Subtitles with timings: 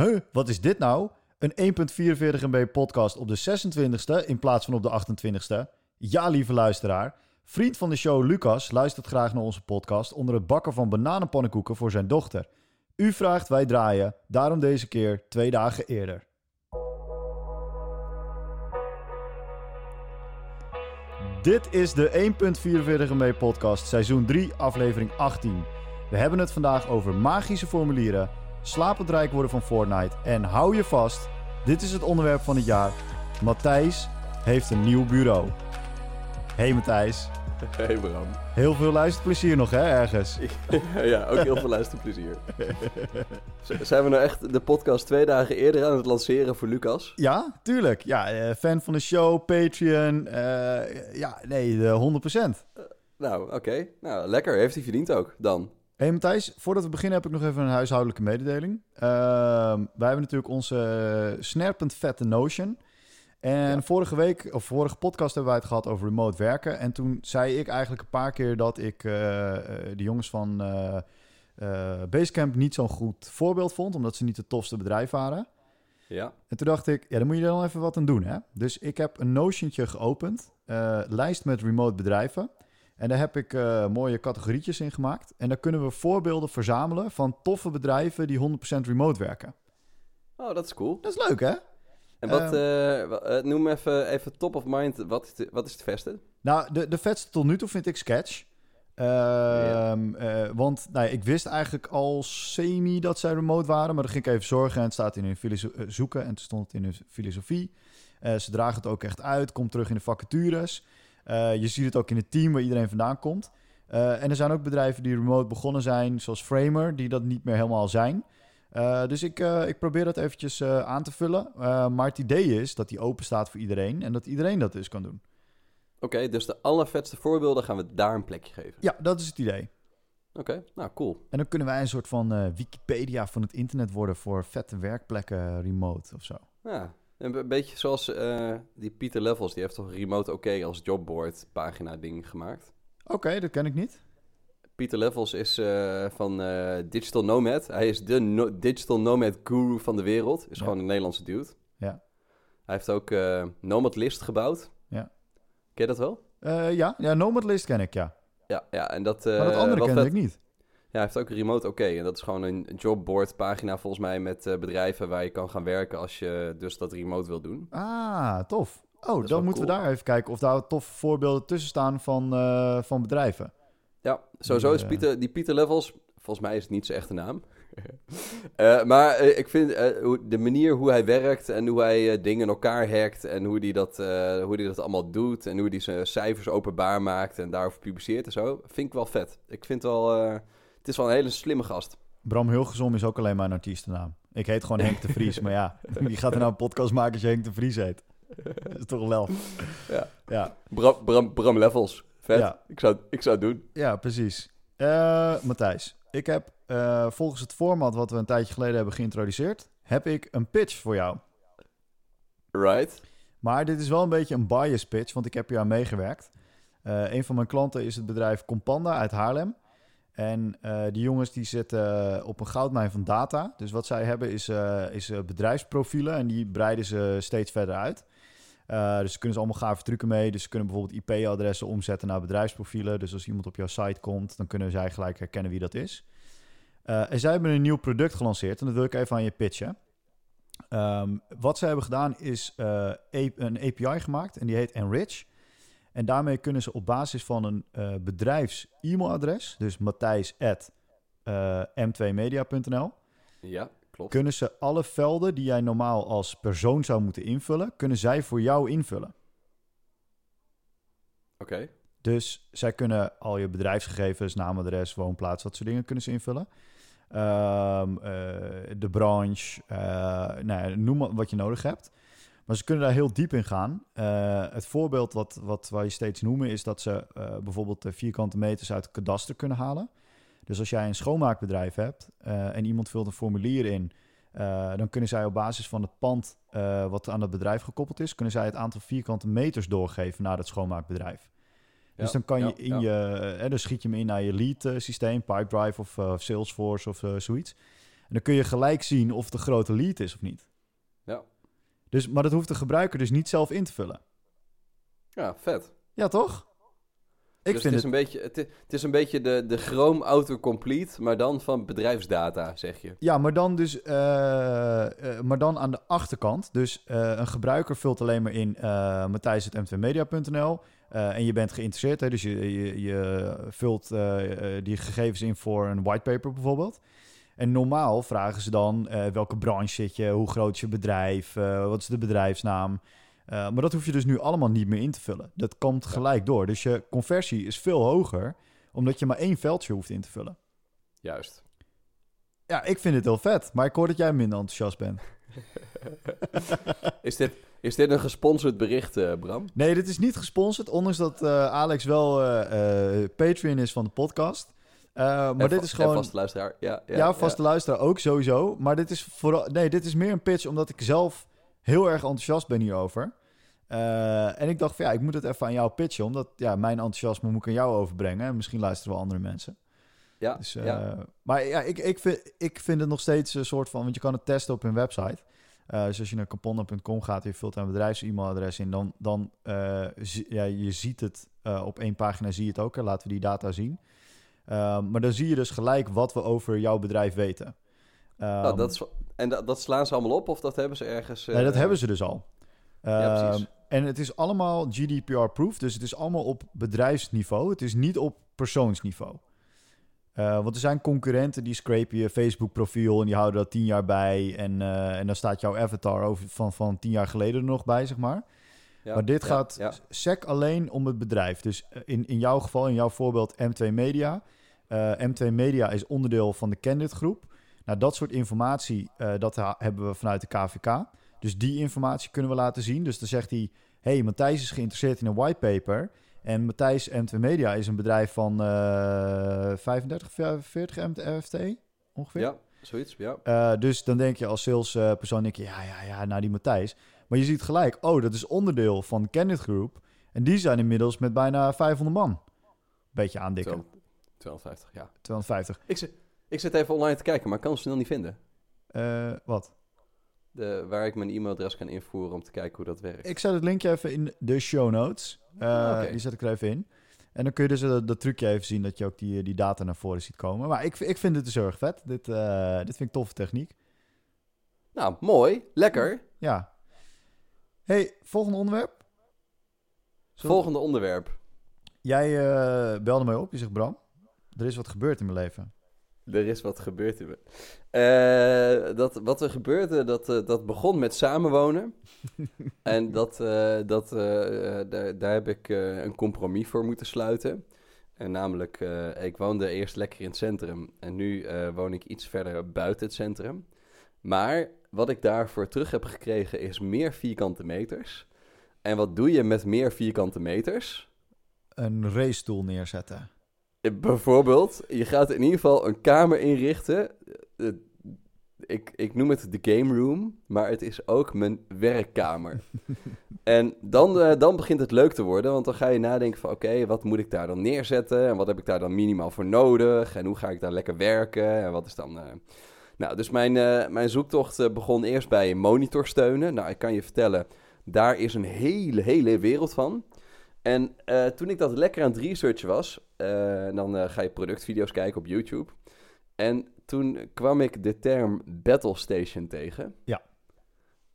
[0.00, 1.08] Huh, wat is dit nou?
[1.38, 1.74] Een
[2.38, 5.70] 1.44 MB podcast op de 26e in plaats van op de 28e?
[5.96, 7.14] Ja, lieve luisteraar.
[7.44, 11.76] Vriend van de show Lucas luistert graag naar onze podcast onder het bakken van bananenpannenkoeken
[11.76, 12.48] voor zijn dochter.
[12.96, 14.14] U vraagt, wij draaien.
[14.26, 16.26] Daarom deze keer twee dagen eerder.
[21.42, 22.32] Dit is de
[23.08, 25.64] 1.44 MB podcast, seizoen 3, aflevering 18.
[26.10, 28.30] We hebben het vandaag over magische formulieren,
[28.62, 31.28] slapend rijk worden van Fortnite en hou je vast,
[31.64, 32.90] dit is het onderwerp van het jaar.
[33.42, 34.08] Matthijs
[34.44, 35.48] heeft een nieuw bureau.
[36.54, 37.28] Hey Matthijs,
[37.76, 38.26] Hey Bram.
[38.54, 40.38] heel veel luisterplezier nog hè, ergens.
[41.02, 42.36] ja, ook heel veel luisterplezier.
[43.82, 47.12] Zijn we nou echt de podcast twee dagen eerder aan het lanceren voor Lucas?
[47.16, 48.04] Ja, tuurlijk.
[48.04, 50.26] Ja, eh, fan van de show, Patreon.
[50.26, 52.64] eh, ja, nee, eh, 100%.
[53.16, 53.86] Nou, oké.
[54.00, 54.56] Nou, lekker.
[54.56, 55.70] Heeft hij verdiend ook, dan.
[56.00, 58.82] Hey Matthijs, voordat we beginnen heb ik nog even een huishoudelijke mededeling.
[58.94, 62.78] Ehm, wij hebben natuurlijk onze snerpend vette Notion.
[63.40, 63.82] En Ja.
[63.82, 66.78] vorige week, of vorige podcast hebben wij het gehad over remote werken.
[66.78, 70.60] En toen zei ik eigenlijk een paar keer dat ik eh, eh, de jongens van
[71.54, 73.94] eh, Basecamp niet zo'n goed voorbeeld vond.
[73.94, 75.46] Omdat ze niet het tofste bedrijf waren.
[76.08, 76.32] Ja.
[76.48, 78.24] En toen dacht ik, ja, dan moet je er dan even wat aan doen.
[78.24, 78.36] Hè?
[78.52, 80.52] Dus ik heb een Notiontje geopend,
[81.08, 82.50] lijst met remote bedrijven.
[83.00, 85.34] En daar heb ik eh, mooie categorietjes in gemaakt.
[85.36, 89.54] En daar kunnen we voorbeelden verzamelen van toffe bedrijven die 100% remote werken.
[90.36, 90.98] Oh, dat is cool.
[91.00, 91.52] Dat is leuk, hè?
[92.18, 92.54] En wat, Ehm.
[92.54, 94.96] eh, eh, noem even, even top of mind.
[94.96, 96.18] Wat is, de- wat is het beste?
[96.40, 98.44] Nou, de, de vetste tot nu toe vind ik Sketch.
[98.94, 103.94] Ehm, eh, want nou, ik wist eigenlijk al semi dat zij remote waren.
[103.94, 106.20] Maar dan ging ik even zorgen en het staat in hun filoso- eh, zoeken.
[106.20, 107.70] En toen stond het in hun filosofie.
[108.38, 109.52] Ze dragen het ook echt uit.
[109.52, 110.86] Komt terug in de vacatures.
[111.24, 113.50] Eh, je ziet het ook in het team waar iedereen vandaan komt.
[113.86, 117.44] Eh, en er zijn ook bedrijven die remote begonnen zijn, zoals Framer, die dat niet
[117.44, 118.24] meer helemaal zijn.
[118.70, 121.52] Eh, dus ik, ik probeer dat eventjes aan te vullen.
[121.94, 124.88] Maar het idee is dat die open staat voor iedereen en dat iedereen dat dus
[124.88, 125.20] kan doen.
[126.00, 128.74] Oké, dus de allervetste voorbeelden gaan we daar een plekje geven.
[128.80, 129.68] Ja, dat is het idee.
[130.32, 131.26] Oké, nou cool.
[131.30, 135.62] En dan kunnen wij een soort van Wikipedia van het internet worden voor vette werkplekken
[135.62, 136.36] remote of zo.
[136.62, 139.54] Ja, een be- beetje zoals eh, die Pieter Levels.
[139.54, 142.72] Die heeft toch remote oké als jobboard pagina ding gemaakt.
[143.06, 144.02] Oké, dat ken ik niet.
[144.74, 147.66] Pieter Levels is eh, van eh, Digital Nomad.
[147.66, 150.46] Hij is de no- Digital Nomad guru van de wereld.
[150.50, 150.64] Is Ja.
[150.64, 151.48] gewoon een Nederlandse dude.
[151.76, 152.02] Ja.
[152.64, 153.10] Hij heeft ook
[153.60, 154.70] Nomad List gebouwd.
[154.88, 155.02] Ja.
[155.74, 156.20] Ken je dat wel?
[156.70, 158.16] Ja, ja, Nomadlist ken ik, ja.
[158.46, 159.24] Ja, ja en dat...
[159.24, 160.04] Maar dat andere vet.
[160.06, 160.38] ik niet.
[160.92, 161.84] Ja, hij heeft ook remote oké.
[161.84, 165.50] En dat is gewoon een jobboard pagina volgens mij met eh, bedrijven waar je kan
[165.50, 167.66] gaan werken als je dus dat remote wil doen.
[167.70, 168.82] Ah, tof.
[169.00, 172.82] Oh, dan moeten we daar even kijken of daar toffe voorbeelden tussen staan van, eh,
[172.82, 173.52] van bedrijven.
[174.00, 174.88] Ja, sowieso is Eh.
[174.88, 177.42] Pieter, die Pieter Levels, volgens mij is het niet zijn echte naam.
[178.86, 179.68] Maar ik vind
[180.30, 183.72] de manier hoe hij werkt en hoe hij dingen in elkaar hackt en hoe hij
[183.72, 183.96] dat,
[184.44, 188.26] hoe hij dat allemaal doet en hoe hij zijn cijfers openbaar maakt en daarover publiceert
[188.26, 189.38] en zo, vind ik wel vet.
[189.48, 190.40] Ik vind wel,
[190.90, 191.96] is wel een hele slimme gast.
[192.20, 194.14] Bram Hilgezom is ook alleen maar een artiestennaam.
[194.32, 197.12] Ik heet gewoon Henk de Vries, maar ja, wie gaat er nou een podcast maken
[197.12, 198.02] als je Henk de Vries heet?
[198.44, 199.28] Dat is toch wel.
[199.88, 200.08] Ja.
[200.26, 202.38] Ja, Bram, Bram, Bram Levels, vet.
[202.38, 202.58] Ja.
[202.68, 203.68] Ik, zou, ik zou het doen.
[203.72, 204.50] ja precies.
[204.76, 209.68] Eh, Matthijs, ik heb eh, volgens het format wat we een tijdje geleden hebben geïntroduceerd,
[209.82, 211.16] heb ik een pitch voor jou.
[212.50, 213.02] Right?
[213.38, 216.30] Maar dit is wel een beetje een bias pitch, want ik heb hier aan meegewerkt.
[216.82, 219.54] Eh, een van mijn klanten is het bedrijf Companda uit Haarlem.
[220.20, 223.54] En eh, die jongens die zitten op een goudmijn van data.
[223.56, 227.74] Dus wat zij hebben is, eh, is eh, bedrijfsprofielen en die breiden ze steeds verder
[227.74, 228.04] uit.
[228.66, 230.30] Eh, dus ze kunnen ze allemaal gave trucken mee.
[230.30, 232.98] Dus ze kunnen bijvoorbeeld IP-adressen omzetten naar bedrijfsprofielen.
[232.98, 236.04] Dus als iemand op jouw site komt, dan kunnen zij gelijk herkennen wie dat is.
[236.82, 239.30] Eh, en zij hebben een nieuw product gelanceerd en dat wil ik even aan je
[239.30, 239.76] pitchen.
[240.68, 245.24] Ehm, wat ze hebben gedaan is eh, een API gemaakt en die heet Enrich.
[245.92, 250.72] En daarmee kunnen ze op basis van een eh, bedrijfs e-mailadres, dus matthijs at,
[251.22, 252.92] eh, m2media.nl,
[253.40, 254.10] Ja, klopt.
[254.10, 258.40] kunnen ze alle velden die jij normaal als persoon zou moeten invullen, kunnen zij voor
[258.40, 259.14] jou invullen.
[261.38, 261.68] Oké.
[262.00, 266.48] Dus zij kunnen al je bedrijfsgegevens, naamadres, woonplaats, dat soort dingen kunnen ze invullen.
[267.08, 268.10] Ehm, eh,
[268.76, 269.78] de branche, eh,
[270.42, 271.90] nou ja, noem wat je nodig hebt.
[272.50, 273.82] Maar ze kunnen daar heel diep in gaan.
[273.92, 278.38] Eh, het voorbeeld wat, wat wij steeds noemen is dat ze eh, bijvoorbeeld de vierkante
[278.38, 279.90] meters uit het kadaster kunnen halen.
[280.44, 283.92] Dus als jij een schoonmaakbedrijf hebt eh, en iemand vult een formulier in,
[284.76, 286.36] dan kunnen zij op basis van het pand
[286.88, 290.46] wat aan het bedrijf gekoppeld is, kunnen zij het aantal vierkante meters doorgeven naar het
[290.46, 291.30] schoonmaakbedrijf.
[291.96, 293.10] Dus dan kan je in ja.
[293.10, 297.04] je, eh, dan schiet je hem in naar je lead systeem, Pipedrive of Salesforce of
[297.16, 297.54] zoiets.
[298.00, 300.48] En dan kun je gelijk zien of het een grote lead is of niet.
[301.90, 304.00] Dus, maar dat hoeft de gebruiker dus niet zelf in te vullen.
[305.08, 305.72] Ja, vet.
[305.94, 306.48] Ja, toch?
[307.42, 307.92] Ik dus vind het, het...
[307.92, 311.66] is een beetje, het, het is een beetje de, de Chrome autocomplete, maar dan van
[311.66, 312.96] bedrijfsdata, zeg je.
[312.98, 313.82] Ja, maar dan dus...
[313.82, 316.52] eh, eh, maar dan aan de achterkant.
[316.52, 318.62] Dus eh, een gebruiker vult alleen maar in uh,
[319.06, 320.60] matthijs.m2media.nl.
[320.88, 323.88] eh, en je bent geïnteresseerd, hè, dus je, je, je vult
[324.62, 326.80] die gegevens in voor een whitepaper bijvoorbeeld.
[327.40, 331.36] En normaal vragen ze dan eh, welke branche zit je, hoe groot is je bedrijf,
[331.36, 332.72] eh, wat is de bedrijfsnaam.
[332.72, 335.30] Uh, maar dat hoef je dus nu allemaal niet meer in te vullen.
[335.34, 336.46] Dat komt gelijk door.
[336.46, 338.36] Dus je conversie is veel hoger,
[338.72, 340.36] omdat je maar één veldje hoeft in te vullen.
[341.00, 341.42] Juist.
[342.46, 345.00] Ja, ik vind het heel vet, maar ik hoor dat jij minder enthousiast bent.
[347.02, 349.44] is, dit, is dit een gesponsord bericht, uh, Bram?
[349.54, 353.90] Nee, dit is niet gesponsord, ondanks dat uh, Alex wel uh, Patreon is van de
[353.90, 354.52] podcast.
[354.92, 355.94] Maar en dit is gewoon.
[355.94, 356.54] vaste luisteraar.
[356.58, 357.48] Ja, ja, ja vaste ja.
[357.48, 358.56] luisteraar ook sowieso.
[358.58, 359.46] Maar dit is vooral.
[359.52, 361.26] Nee, dit is meer een pitch omdat ik zelf
[361.62, 363.12] heel erg enthousiast ben hierover.
[363.68, 366.56] Uh, en ik dacht van ja, ik moet het even aan jou pitchen, omdat ja,
[366.56, 368.26] mijn enthousiasme moet ik aan jou overbrengen.
[368.26, 369.56] En misschien luisteren wel andere mensen.
[370.18, 370.96] Ja, dus, uh, ja.
[371.22, 374.00] Maar ja, ik, ik, vind, ik vind het nog steeds een soort van, want je
[374.00, 375.22] kan het testen op hun website.
[375.68, 379.30] Uh, dus als je naar kaponda.com gaat en je vult een bedrijfs-e-mailadres in, dan, dan
[379.96, 381.28] zie, ja, je ziet het
[381.64, 382.76] op één pagina, zie je het ook.
[382.76, 382.82] Hè?
[382.82, 383.78] Laten we die data zien.
[384.90, 387.46] Maar dan zie je dus gelijk wat we over jouw bedrijf weten.
[387.46, 387.54] Um,
[388.28, 388.82] nou, dat is,
[389.16, 391.26] en dat, dat, slaan ze allemaal op of dat hebben ze ergens...
[391.26, 392.26] Nee, dat hebben ze dus al.
[392.82, 393.46] Ja, precies.
[393.68, 397.50] En het is allemaal GDPR-proof, dus het is allemaal op bedrijfsniveau.
[397.50, 399.16] Het is niet op persoonsniveau.
[400.14, 403.84] Uh, want er zijn concurrenten die scrapen je Facebook-profiel en die houden dat tien jaar
[403.84, 404.36] bij.
[404.36, 407.64] En, uh, en dan staat jouw avatar over van, van tien jaar geleden er nog
[407.64, 408.24] bij, zeg maar.
[408.82, 409.72] Ja, maar dit ja, gaat ja.
[409.88, 411.40] sec alleen om het bedrijf.
[411.40, 414.22] Dus in, in jouw geval, in jouw voorbeeld M2 Media.
[414.72, 417.24] Uh, M2 Media is onderdeel van de Candid groep.
[417.64, 420.84] Nou, dat soort informatie, dat hebben we vanuit de KVK.
[421.20, 422.84] Dus die informatie kunnen we laten zien.
[422.84, 423.50] Dus dan zegt hij,
[423.80, 425.90] hey, Matthijs is geïnteresseerd in een whitepaper.
[426.22, 431.36] En Matthijs M2 Media is een bedrijf van uh, 35, 40 FT
[431.92, 432.20] ongeveer.
[432.20, 433.16] Ja, zoiets, ja.
[433.24, 436.76] Uh, dus dan denk je als salespersoon, denk je, ja, ja, ja, nou die Matthijs.
[437.06, 439.80] Maar je ziet gelijk, oh, dat is onderdeel van de Candid Group.
[440.12, 442.20] En die zijn inmiddels met bijna 500 man.
[442.90, 443.64] Beetje aandikken.
[444.20, 444.90] 250, ja.
[445.00, 445.60] 250.
[445.66, 445.92] Ik zit,
[446.28, 448.18] ik zit even online te kijken, maar ik kan het snel niet vinden.
[448.70, 449.52] Uh, wat?
[450.30, 453.08] De, waar ik mijn e-mailadres kan invoeren om te kijken hoe dat werkt.
[453.08, 455.20] Ik zet het linkje even in de show notes.
[455.34, 455.90] Uh, okay.
[455.90, 456.66] Die zet ik er even in.
[457.12, 459.34] En dan kun je dus dat, dat trucje even zien dat je ook die, die
[459.34, 460.48] data naar voren ziet komen.
[460.48, 461.82] Maar ik, ik vind het dus heel erg vet.
[461.84, 462.04] Dit,
[462.66, 463.54] dit vind ik toffe techniek.
[464.72, 465.44] Nou, mooi.
[465.54, 466.02] Lekker.
[466.18, 466.52] Ja.
[467.64, 468.84] hey, volgende onderwerp.
[470.14, 470.36] Zullen...
[470.36, 471.18] Volgende onderwerp.
[471.80, 473.32] Jij uh, belde mij op.
[473.32, 473.78] Je zegt, Bram,
[474.36, 475.52] er is wat gebeurd in mijn leven.
[476.04, 477.18] Er is wat gebeurd in me.
[477.72, 481.74] Uh, dat, wat er gebeurde, dat, uh, dat begon met samenwonen.
[482.62, 487.44] en dat, uh, dat, daar, daar heb ik een compromis voor moeten sluiten.
[487.94, 488.60] En namelijk,
[489.00, 490.70] ik woonde eerst lekker in het centrum.
[490.78, 493.46] En nu woon ik iets verder buiten het centrum.
[494.00, 498.06] Maar wat ik daarvoor terug heb gekregen is meer vierkante meters.
[498.62, 500.88] En wat doe je met meer vierkante meters?
[501.48, 503.10] Een racestoel neerzetten.
[503.60, 506.90] Bijvoorbeeld, je gaat in ieder geval een kamer inrichten.
[508.46, 512.40] Ik, ik noem het de game room, maar het is ook mijn werkkamer.
[513.22, 516.30] en dan, uh, dan begint het leuk te worden, want dan ga je nadenken van...
[516.30, 518.08] oké, okay, wat moet ik daar dan neerzetten?
[518.08, 519.96] En wat heb ik daar dan minimaal voor nodig?
[519.96, 521.44] En hoe ga ik daar lekker werken?
[521.44, 521.96] En wat is dan...
[521.96, 522.02] Uh...
[522.76, 526.34] Nou, dus mijn, uh, mijn zoektocht begon eerst bij monitorsteunen.
[526.34, 527.26] Nou, ik kan je vertellen,
[527.64, 529.84] daar is een hele, hele wereld van...
[530.42, 534.10] En uh, toen ik dat lekker aan het researchen was, uh, dan uh, ga je
[534.10, 535.50] productvideo's kijken op YouTube.
[536.14, 539.74] En toen kwam ik de term Battle Station tegen.
[539.84, 540.02] Ja.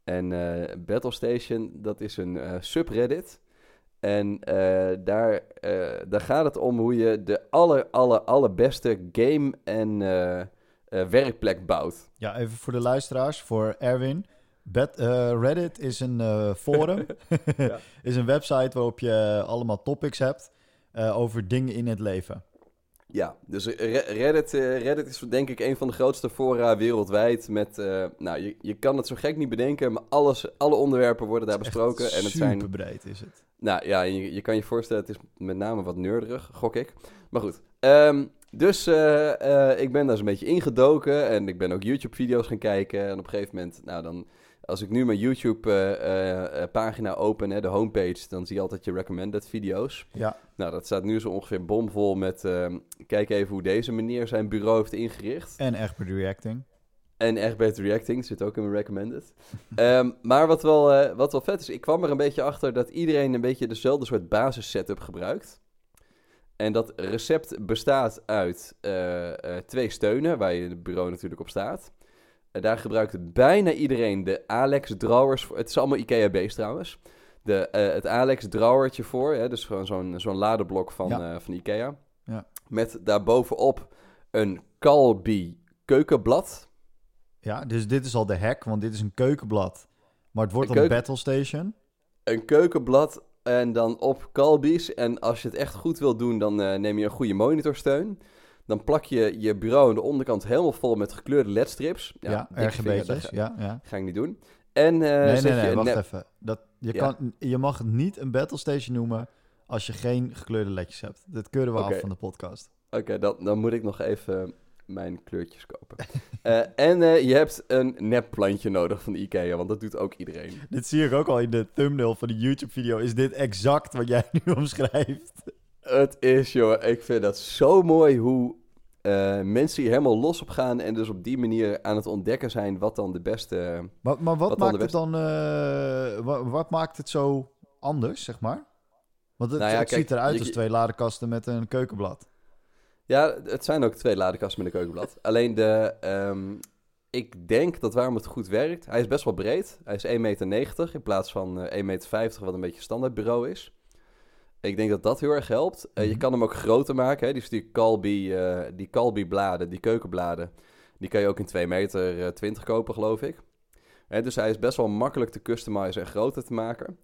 [0.03, 0.29] En
[0.85, 3.41] Battle Station, dat is een subreddit.
[3.99, 4.39] En
[5.03, 5.41] daar,
[6.07, 9.97] daar gaat het om hoe je de aller, aller, allerbeste game- en
[11.09, 12.09] werkplek bouwt.
[12.15, 14.25] Ja, even voor de luisteraars, voor Erwin.
[14.73, 17.05] Uh, Reddit is een uh, forum,
[17.57, 17.79] ja.
[18.03, 20.51] is een website waarop je allemaal topics hebt
[20.95, 22.43] uh, over dingen in het leven.
[23.07, 27.49] Ja, dus Reddit, Reddit is denk ik een van de grootste fora wereldwijd.
[27.49, 27.77] Met,
[28.17, 31.57] nou, je, je kan het zo gek niet bedenken, maar alles, alle onderwerpen worden daar
[31.57, 32.11] besproken.
[32.11, 33.43] en het zijn, breed is het.
[33.59, 36.93] Nou ja, je, je kan je voorstellen, het is met name wat neurderig, gok ik.
[37.29, 38.87] Maar goed, um, dus
[39.77, 43.07] ik ben daar eens een beetje ingedoken en ik ben ook YouTube-video's gaan kijken.
[43.07, 44.25] En op een gegeven moment, nou dan
[44.65, 48.85] als ik nu mijn YouTube-pagina uh, uh, open, hè, de homepage, dan zie je altijd
[48.85, 50.07] je recommended video's.
[50.11, 50.37] Ja.
[50.55, 52.43] Nou, dat staat nu zo ongeveer bomvol met...
[52.43, 52.75] Uh,
[53.07, 55.55] kijk even hoe deze meneer zijn bureau heeft ingericht.
[55.57, 56.63] En Egbert Reacting.
[57.17, 59.33] En echt beter reacting, zit ook in mijn recommended.
[59.75, 62.73] Ehm, maar wat wel, eh, wat wel vet is, ik kwam er een beetje achter
[62.73, 65.61] dat iedereen een beetje dezelfde soort basis setup gebruikt.
[66.55, 71.49] En dat recept bestaat uit eh, eh, twee steunen, waar je het bureau natuurlijk op
[71.49, 71.91] staat.
[72.55, 75.57] En daar gebruikt bijna iedereen de Alex drawers voor.
[75.57, 76.99] Het is allemaal IKEA base trouwens.
[77.41, 81.33] De, eh, het Alex drawertje voor, hè, dus gewoon zo'n zo'n ladeblok van, Ja.
[81.33, 81.95] eh, van IKEA.
[82.25, 82.45] Ja.
[82.67, 83.87] Met daarbovenop
[84.31, 86.69] een Calbi keukenblad.
[87.39, 89.87] Ja, dus dit is al de hack, want dit is een keukenblad.
[90.31, 91.73] Maar het wordt Een battle station.
[92.23, 94.93] Een keukenblad en dan op Calbi's.
[94.93, 98.19] En als je het echt goed wil doen, dan eh, neem je een goede monitorsteun.
[98.65, 102.13] Dan plak je je bureau aan de onderkant helemaal vol met gekleurde ledstrips.
[102.19, 103.29] Ja, vinger, RGB'tjes.
[103.29, 103.79] Ja, ja.
[103.83, 104.39] ga ik niet doen.
[104.73, 106.25] En eh, nee, nee, nee, je wacht even.
[106.39, 106.99] Dat, je, Ja.
[106.99, 109.27] kan, je mag het niet een battle station noemen
[109.65, 111.23] als je geen gekleurde ledjes hebt.
[111.27, 112.69] Dat keuren we af van de podcast.
[112.89, 114.53] Oké, dan, dan moet ik nog even
[114.85, 115.97] mijn kleurtjes kopen.
[116.41, 120.13] Eh, en eh, je hebt een nepplantje nodig van de IKEA, want dat doet ook
[120.13, 120.61] iedereen.
[120.69, 122.97] Dit zie ik ook al in de thumbnail van de YouTube-video.
[122.97, 125.43] Is dit exact wat jij nu omschrijft?
[125.85, 128.55] Het is, joh, ik vind dat zo mooi hoe
[129.01, 132.51] eh, mensen hier helemaal los op gaan en dus op die manier aan het ontdekken
[132.51, 133.89] zijn wat dan de beste...
[134.01, 135.15] Maar, maar wat, maakt het dan...
[135.15, 135.21] eh,
[136.25, 138.65] wa- wat, maakt het zo anders, zeg maar?
[139.35, 142.27] Want het, Nou ja, het kijk, ziet eruit je- als twee ladekasten met een keukenblad.
[143.05, 145.17] Ja, het zijn ook twee ladekasten met een keukenblad.
[145.21, 146.55] Alleen de, ehm,
[147.09, 149.79] ik denk dat waarom het goed werkt, hij is best wel breed.
[149.83, 153.49] Hij is 1,90 meter in plaats van eh 1,50 meter, wat een beetje standaard bureau
[153.49, 153.73] is.
[154.65, 155.87] Ik denk dat dat heel erg helpt.
[155.93, 156.19] Eh, je Mhm.
[156.19, 157.27] kan hem ook groter maken.
[157.27, 157.33] Hè?
[157.33, 160.51] Dus die Calbi, eh, die Calbi bladen, die keukenbladen,
[160.97, 163.39] die kan je ook in 2 meter eh, 20 kopen, geloof ik.
[164.07, 166.97] Dus hij is best wel makkelijk te customizen en groter te maken.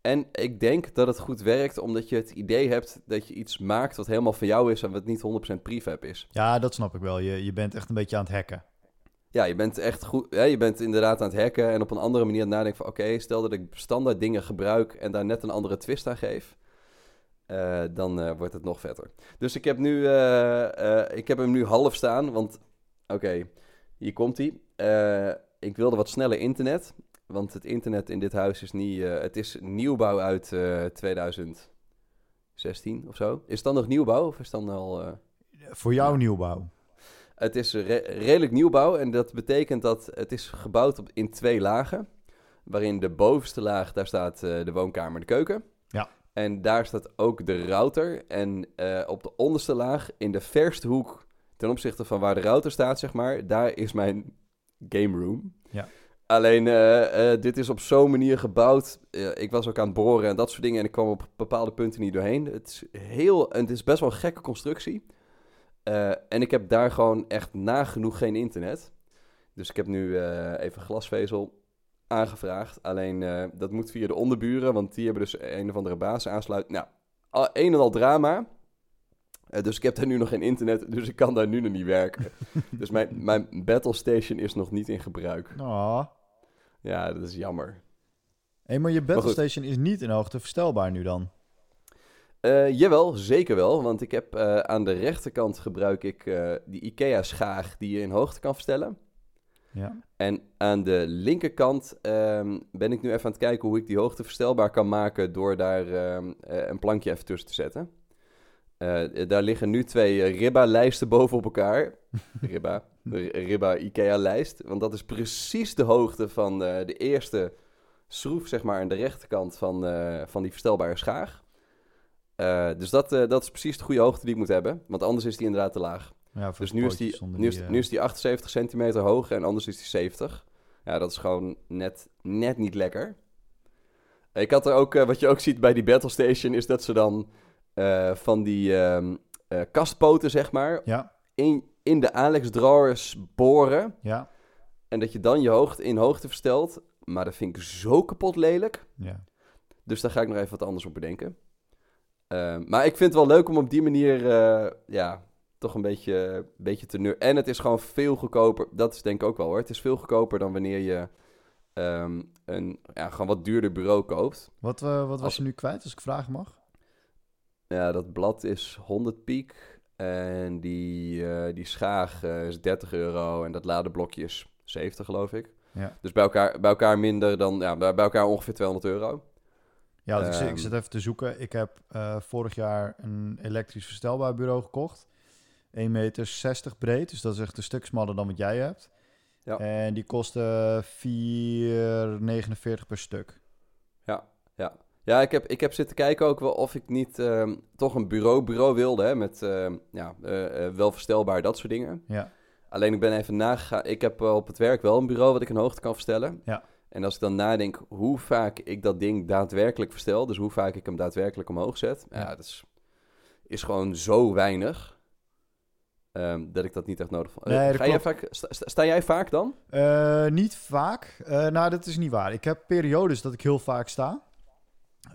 [0.00, 3.58] En ik denk dat het goed werkt omdat je het idee hebt dat je iets
[3.58, 6.28] maakt wat helemaal van jou is en wat niet 100% prefab is.
[6.30, 7.18] Ja, dat snap ik wel.
[7.18, 8.64] Je, je bent echt een beetje aan het hacken.
[9.30, 10.26] Ja, je bent echt goed.
[10.30, 12.76] Ja, je bent inderdaad aan het hacken en op een andere manier aan het nadenken
[12.84, 16.16] van oké, stel dat ik standaard dingen gebruik en daar net een andere twist aan
[16.16, 16.56] geef.
[17.46, 19.10] Eh, dan eh, wordt het nog vetter.
[19.38, 22.58] Dus ik heb, nu, eh, ik heb hem nu half staan, want
[23.06, 23.46] oké,
[23.96, 24.46] hier komt hij.
[25.58, 26.94] ik wilde wat sneller internet,
[27.26, 29.02] want het internet in dit huis is niet...
[29.02, 33.42] het is nieuwbouw uit eh 2016 of zo.
[33.46, 35.18] Is het dan nog nieuwbouw of is het dan al...
[35.70, 36.16] Voor jouw Ja.
[36.16, 36.68] nieuwbouw.
[37.34, 41.60] het is re- redelijk nieuwbouw en dat betekent dat het is gebouwd op, in twee
[41.60, 42.08] lagen.
[42.64, 45.64] Waarin de bovenste laag, daar staat de woonkamer en de keuken.
[46.34, 48.24] En daar staat ook de router.
[48.28, 51.26] En eh, op de onderste laag, in de verste hoek
[51.56, 54.36] ten opzichte van waar de router staat, zeg maar, daar is mijn
[54.88, 55.54] game room.
[55.70, 55.88] Ja.
[56.26, 58.98] Alleen, eh, eh, dit is op zo'n manier gebouwd.
[59.34, 61.72] Ik was ook aan het boren en dat soort dingen en ik kwam op bepaalde
[61.72, 62.46] punten niet doorheen.
[62.46, 65.06] Het is, heel, en het is best wel een gekke constructie.
[66.28, 68.92] En ik heb daar gewoon echt nagenoeg geen internet.
[69.54, 70.20] Dus ik heb nu
[70.56, 71.63] even glasvezel
[72.06, 72.82] aangevraagd.
[72.82, 76.28] Alleen eh, dat moet via de onderburen, want die hebben dus een of andere baas
[76.28, 76.68] aansluit.
[76.68, 76.86] Nou,
[77.30, 78.46] een en al drama.
[79.48, 81.72] Eh, dus ik heb daar nu nog geen internet, dus ik kan daar nu nog
[81.72, 82.24] niet werken.
[82.70, 85.54] dus mijn, mijn battle station is nog niet in gebruik.
[85.60, 86.04] Oh.
[86.80, 87.82] Ja, dat is jammer.
[88.62, 91.30] Hé, maar je battle station is niet in hoogte verstelbaar nu dan.
[92.40, 93.82] Eh, jawel, zeker wel.
[93.82, 96.24] Want ik heb aan de rechterkant gebruik ik
[96.66, 98.98] die IKEA-schaag die je in hoogte kan verstellen.
[99.74, 99.96] Ja.
[100.16, 103.98] En aan de linkerkant ehm, ben ik nu even aan het kijken hoe ik die
[103.98, 107.90] hoogte verstelbaar kan maken door daar ehm, eh, een plankje even tussen te zetten.
[108.76, 111.94] Eh, daar liggen nu twee eh, Ribba-lijsten boven op elkaar.
[112.40, 114.62] Ribba, de Ribba IKEA-lijst.
[114.64, 117.52] Want dat is precies de hoogte van eh, de eerste
[118.08, 121.42] schroef, zeg maar, aan de rechterkant van, eh, van die verstelbare schaag.
[122.36, 124.82] Eh, dus dat, eh, dat is precies de goede hoogte die ik moet hebben.
[124.88, 126.12] Want anders is die inderdaad te laag.
[126.34, 129.30] Ja Dus nu is, die, nu, is, die, eh, nu is die 78 centimeter hoog
[129.30, 130.44] en anders is die 70.
[130.84, 133.16] Ja, dat is gewoon net, net niet lekker.
[134.32, 136.82] Ik had er ook, eh, wat je ook ziet bij die Battle Station, is dat
[136.82, 137.28] ze dan
[137.74, 139.16] eh, van die ehm,
[139.48, 143.94] eh, kastpoten, zeg maar, Ja, in, in de Alex drawers boren.
[144.02, 144.30] ja,
[144.88, 146.80] En dat je dan je hoogte in hoogte verstelt.
[147.04, 148.84] Maar dat vind ik zo kapot lelijk.
[148.96, 149.24] ja.
[149.86, 151.36] Dus daar ga ik nog even wat anders op bedenken.
[152.26, 154.22] Ehm, maar ik vind het wel leuk om op die manier,
[154.86, 155.22] ja,
[155.64, 157.18] toch een beetje, beetje te neur.
[157.18, 158.66] En het is gewoon veel goedkoper.
[158.70, 159.58] Dat is denk ik ook wel hoor.
[159.58, 161.08] Het is veel goedkoper dan wanneer je
[161.72, 164.50] ehm, een ja, gewoon wat duurder bureau koopt.
[164.58, 166.58] Wat, eh, wat was Als- je nu kwijt, als ik vragen mag?
[167.66, 169.80] Ja, dat blad is 100 piek.
[169.96, 173.44] En die, eh, die schaag eh, is 30 euro.
[173.44, 175.50] En dat ladeblokje is 70 geloof ik.
[175.72, 175.98] Ja.
[176.00, 179.24] Dus bij elkaar, bij elkaar minder dan, ja, bij elkaar ongeveer 200 euro.
[180.02, 180.56] Ja, ik, Ehm.
[180.56, 181.40] zit even te zoeken.
[181.40, 181.80] Ik heb
[182.18, 185.06] vorig jaar een elektrisch verstelbaar bureau gekocht.
[185.76, 188.90] 1,60 meter breed, dus dat is echt een stuk smaller dan wat jij hebt.
[189.42, 189.58] Ja.
[189.58, 190.88] En die kosten 4,49
[192.86, 193.42] per stuk.
[195.04, 198.08] Ja, ik heb, ik heb zitten kijken ook wel of ik niet ehm, toch een
[198.08, 199.04] bureau, bureau wilde.
[199.04, 202.04] Hè, met ehm, ja, eh, eh, wel verstelbaar, dat soort dingen.
[202.08, 202.30] Ja.
[202.68, 203.84] Alleen ik ben even nagegaan.
[203.84, 206.42] Ik heb eh, op het werk wel een bureau wat ik in hoogte kan verstellen.
[206.44, 206.62] Ja.
[206.88, 210.26] En als ik dan nadenk hoe vaak ik dat ding daadwerkelijk verstel.
[210.26, 212.06] Dus hoe vaak ik hem daadwerkelijk omhoog zet.
[212.10, 212.28] Ja, Ja.
[212.28, 212.64] dat is,
[213.46, 214.93] is gewoon zo weinig.
[216.14, 217.46] Ehm, dat ik dat niet echt nodig vond.
[217.46, 219.54] Nee, dat Ga jij vaak, sta, sta- jij vaak dan?
[219.70, 221.22] Eh, niet vaak.
[221.26, 222.32] Eh, nou, dat is niet waar.
[222.32, 224.22] Ik heb periodes dat ik heel vaak sta.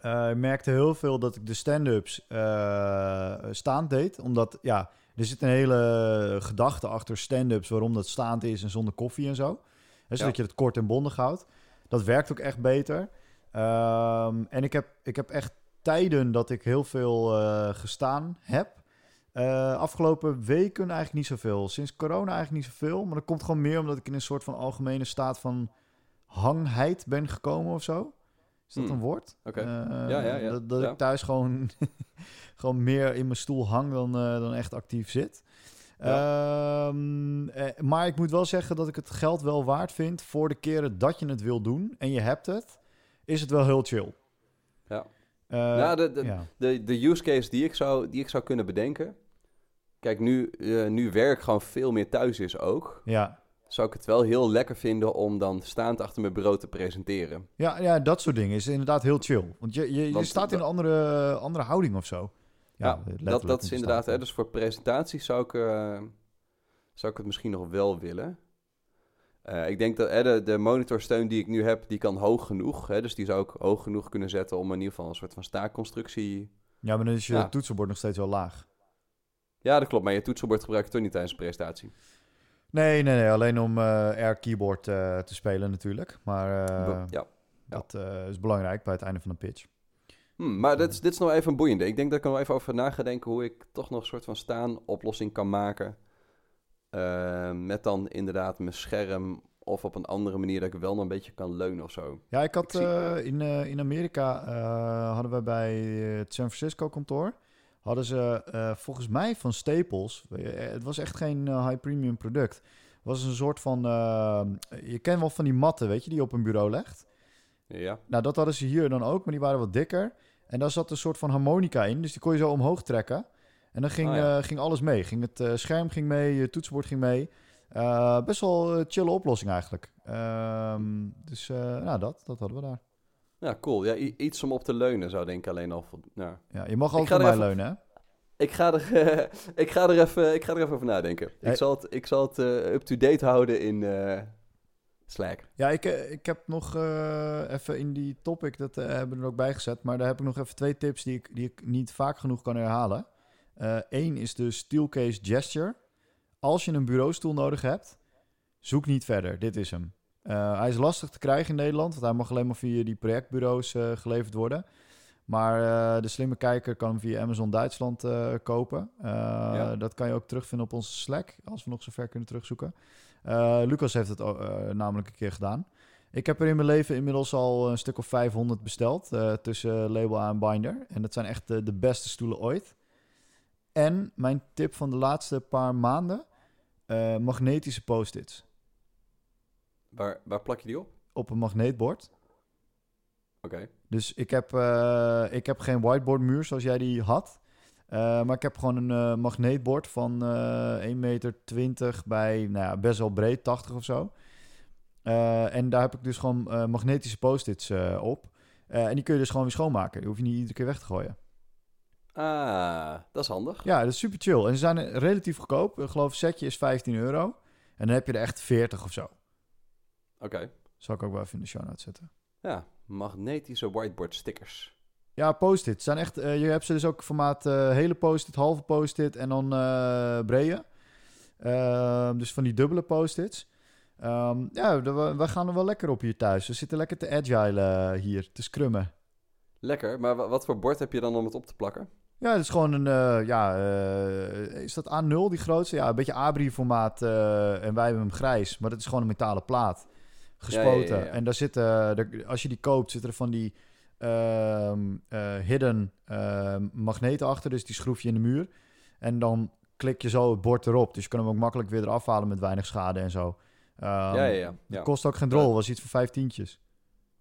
[0.02, 4.20] Eh, ik merkte heel veel dat ik de stand-ups eh, staand deed.
[4.20, 7.70] Omdat, ja, er zit een hele gedachte achter stand-ups...
[7.70, 9.60] waarom dat staand is en zonder koffie en zo.
[10.08, 10.42] Hè, zodat Ja.
[10.42, 11.46] je het kort en bondig houdt.
[11.88, 13.10] Dat werkt ook echt beter.
[13.52, 15.52] Ehm, en ik heb, ik heb echt
[15.82, 18.68] tijden dat ik heel veel eh, gestaan heb.
[19.32, 21.70] Eh, afgelopen weken eigenlijk niet zoveel.
[21.70, 23.06] Sinds corona eigenlijk niet zoveel.
[23.06, 25.72] Maar dat komt gewoon meer omdat ik in een soort van algemene staat van
[26.26, 28.14] hangheid ben gekomen of zo.
[28.68, 28.94] Is dat Hmm.
[28.94, 29.36] een woord?
[29.44, 29.60] Oké.
[29.60, 29.66] Eh,
[30.10, 30.60] Ja, ja, ja.
[30.60, 31.70] Dat, ik thuis gewoon,
[32.56, 35.44] gewoon meer in mijn stoel hang dan, eh, dan echt actief zit.
[35.98, 40.50] Ehm, eh, maar ik moet wel zeggen dat ik het geld wel waard vind voor
[40.50, 42.80] de keren dat je het wil doen en je hebt het,
[43.26, 44.14] is het wel heel chill.
[44.88, 45.06] Ja.
[45.50, 46.46] Eh, Nou, de, de, ja.
[46.58, 49.16] de, de use case die ik zou, die ik zou kunnen bedenken.
[50.00, 53.02] Kijk, nu, eh, nu werk gewoon veel meer thuis is ook.
[53.06, 53.40] Ja.
[53.68, 57.48] Zou ik het wel heel lekker vinden om dan staand achter mijn bureau te presenteren.
[57.56, 59.56] Ja, ja, dat soort dingen is inderdaad heel chill.
[59.60, 62.32] Want je, je, je Want staat in een andere, andere houding of zo.
[62.78, 64.06] Ja, letterlijk dat, dat is de inderdaad.
[64.06, 66.02] Hè, dus voor presentaties zou ik, eh,
[66.94, 68.40] zou ik het misschien nog wel willen.
[69.42, 72.46] Eh, ik denk dat hè, de, de monitorsteun die ik nu heb, die kan hoog
[72.46, 72.88] genoeg.
[72.88, 75.34] Hè, dus die zou ik hoog genoeg kunnen zetten om in ieder geval een soort
[75.34, 76.52] van staakconstructie.
[76.80, 77.50] Ja, maar dan is je Ja.
[77.50, 78.68] toetsenbord nog steeds wel laag.
[79.60, 80.04] Ja, dat klopt.
[80.04, 81.92] Maar je toetsenbord gebruik je toch niet tijdens een presentatie.
[82.72, 83.30] Nee, nee, nee.
[83.32, 86.20] Alleen om eh air keyboard eh, te spelen natuurlijk.
[86.24, 86.48] Maar
[87.10, 87.26] ja.
[87.66, 87.94] dat
[88.30, 89.66] is belangrijk bij het einde van een pitch.
[90.36, 91.86] Hmm, maar dit is, dit is nog even een boeiende.
[91.86, 94.00] Ik denk dat ik er nog even over na ga denken hoe ik toch nog
[94.00, 95.98] een soort van staan oplossing kan maken.
[96.90, 101.02] Eh, met dan inderdaad mijn scherm of op een andere manier dat ik wel nog
[101.04, 102.20] een beetje kan leunen of zo.
[102.30, 104.44] Ja, ik had Ik zie- eh, in, eh, in Amerika
[105.14, 105.76] hadden we bij
[106.18, 107.34] het San Francisco kantoor
[107.80, 108.42] hadden ze
[108.78, 110.24] volgens mij van Staples.
[110.42, 112.56] het was echt geen high premium product.
[112.56, 113.82] Het was een soort van
[114.84, 117.08] je kent wel van die matten, weet je, die je op een bureau legt.
[117.68, 120.14] Ja, Nou, dat hadden ze hier dan ook, maar die waren wat dikker.
[120.48, 123.26] En daar zat een soort van harmonica in, dus die kon je zo omhoog trekken.
[123.72, 124.38] En dan ging, Oh ja.
[124.38, 125.04] eh, ging alles mee.
[125.04, 127.30] Ging het eh, scherm ging mee, je toetsenbord ging mee.
[127.70, 129.92] Eh, best wel een chille oplossing eigenlijk.
[130.04, 132.80] Ehm, dus nou, dat, dat hadden we daar.
[133.38, 133.86] ja cool.
[133.86, 135.82] Ja, iets om op te leunen zou denk ik alleen al...
[135.82, 137.74] vo- Nou, Ja, je mag altijd op mij even- leunen, hè?
[138.44, 138.82] ik, ga er,
[139.64, 141.32] ik, ga er even, ik ga er even over nadenken.
[141.40, 141.52] Hey.
[141.52, 142.38] Ik zal het, ik zal het
[142.74, 143.84] up-to-date houden in
[145.06, 145.48] Slack.
[145.56, 146.76] Ja, ik, ik heb nog
[147.50, 149.84] even in die topic, dat hebben we er ook bij gezet.
[149.84, 152.42] Maar daar heb ik nog even twee tips die ik, die ik niet vaak genoeg
[152.42, 153.06] kan herhalen.
[153.90, 155.76] Eén is de Steelcase Gesture.
[156.40, 157.98] Als je een bureaustoel nodig hebt,
[158.60, 159.40] zoek niet verder.
[159.40, 159.94] Dit is hem.
[160.22, 162.96] Eh, hij is lastig te krijgen in Nederland, want hij mag alleen maar via die
[162.96, 164.66] projectbureaus eh, geleverd worden.
[165.26, 165.62] Maar
[165.96, 168.92] eh, de slimme kijker kan hem via Amazon Duitsland eh, kopen.
[169.02, 169.06] Eh,
[169.54, 169.76] Ja.
[169.76, 172.74] Dat kan je ook terugvinden op onze Slack, als we nog zo ver kunnen terugzoeken.
[173.24, 175.68] Eh, Lucas heeft het o- eh, namelijk een keer gedaan.
[176.12, 179.92] Ik heb er in mijn leven inmiddels al een stuk of 500 besteld eh, tussen
[179.92, 180.86] Label A en Binder.
[180.90, 182.76] En dat zijn echt de beste stoelen ooit.
[183.72, 186.26] En mijn tip van de laatste paar maanden,
[186.86, 188.46] eh, magnetische post-its.
[189.90, 190.90] Waar, waar plak je die op?
[191.14, 192.10] Op een magneetbord.
[193.42, 193.70] Oké.
[193.88, 197.40] Dus ik heb, eh, ik heb geen whiteboardmuur zoals jij die had.
[197.88, 203.00] Eh, maar ik heb gewoon een magneetbord van eh 1,20 meter bij nou ja, best
[203.00, 204.12] wel breed, 80 of zo.
[205.02, 208.30] En daar heb ik dus gewoon magnetische post-its op.
[208.68, 210.00] En die kun je dus gewoon weer schoonmaken.
[210.00, 211.18] Die hoef je niet iedere keer weg te gooien.
[212.24, 213.64] Ah, dat is handig.
[213.64, 214.46] Ja, dat is super chill.
[214.46, 215.80] En ze zijn relatief goedkoop.
[215.80, 217.24] Ik geloof setje is 15 euro.
[217.76, 219.10] En dan heb je er echt 40 of zo.
[220.20, 220.52] Oké.
[220.78, 222.12] Zal ik ook wel even in de show notes zetten.
[222.42, 224.78] Ja, magnetische whiteboard stickers.
[225.14, 225.84] Ja, post-it.
[225.84, 229.30] Zijn echt, eh, je hebt ze dus ook formaat eh, hele post-it, halve post-it en
[229.30, 230.66] dan eh brede.
[231.38, 233.50] Ehm, dus van die dubbele post-its.
[233.98, 234.82] Ehm, ja,
[235.16, 236.48] we, gaan er wel lekker op hier thuis.
[236.48, 238.92] We zitten lekker te agile hier, te scrummen.
[239.60, 241.90] Lekker, maar wa- wat voor bord heb je dan om het op te plakken?
[242.20, 245.76] Ja, het is gewoon een, eh, ja, eh, is dat A0 die grootste?
[245.76, 248.58] Ja, een beetje Abri formaat eh, en wij hebben hem grijs.
[248.58, 249.88] Maar dat is gewoon een metalen plaat,
[250.38, 250.80] gespoten.
[250.80, 251.12] Ja, ja, ja, ja.
[251.12, 253.54] En daar zitten, als je die koopt, zitten er van die
[253.98, 257.50] ehm, eh, hidden ehm, magneten achter.
[257.50, 258.48] Dus die schroef je in de muur.
[259.00, 260.94] En dan klik je zo het bord erop.
[260.94, 263.38] Dus je kan hem ook makkelijk weer eraf halen met weinig schade en zo.
[263.76, 264.54] Ehm, ja, ja, ja.
[264.68, 264.82] ja.
[264.82, 266.62] Kost ook geen drol, was iets van vijf tientjes.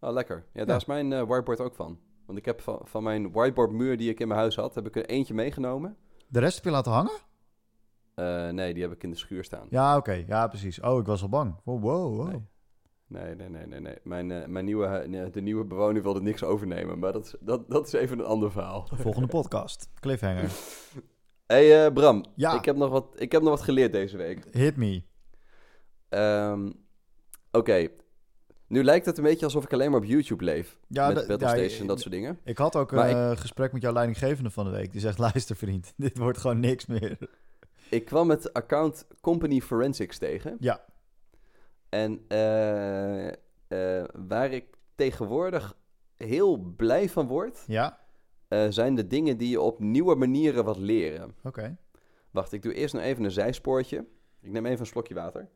[0.00, 0.44] Oh, lekker.
[0.52, 1.98] Ja, daar is mijn whiteboard ook van.
[2.28, 4.86] Want ik heb van, van mijn whiteboard muur die ik in mijn huis had, heb
[4.86, 5.96] ik er eentje meegenomen.
[6.26, 7.18] De rest heb je laten hangen?
[8.14, 9.66] Eh, nee, die heb ik in de schuur staan.
[9.70, 10.24] Ja, oké.
[10.26, 10.80] Ja, precies.
[10.80, 11.54] Oh, ik was al bang.
[11.64, 12.28] Wow, wow, wow.
[12.28, 12.44] Nee.
[13.06, 13.80] Nee, nee, nee, nee.
[13.80, 13.98] nee.
[14.02, 17.86] Mijn, eh, mijn nieuwe, de nieuwe bewoner wilde niks overnemen, maar dat is, dat, dat
[17.86, 18.88] is even een ander verhaal.
[18.92, 19.90] Volgende podcast.
[20.00, 20.50] Cliffhanger.
[21.46, 22.24] hey, eh, Bram.
[22.34, 22.54] Ja.
[22.58, 24.44] Ik heb, nog wat, ik heb nog wat geleerd deze week.
[24.50, 25.02] Hit me.
[26.08, 26.70] Ehm,
[27.52, 27.88] Oké.
[28.68, 30.78] Nu lijkt het een beetje alsof ik alleen maar op YouTube leef.
[30.88, 32.38] Ja, met Battle ja, Station en dat soort dingen.
[32.44, 34.92] Ik had ook een ik- eh, gesprek met jouw leidinggevende van de week.
[34.92, 37.18] Die zegt, luister vriend, dit wordt gewoon niks meer.
[37.90, 40.56] Ik kwam het account Company Forensics tegen.
[40.60, 40.84] Ja.
[41.88, 45.76] En eh, eh, waar ik tegenwoordig
[46.16, 47.98] heel blij van word, Ja?
[48.68, 51.34] zijn de dingen die je op nieuwe manieren wat leren.
[51.44, 51.76] Oké.
[52.30, 54.04] Wacht, ik doe eerst nog even een zijspoortje.
[54.40, 55.48] Ik neem even een slokje water.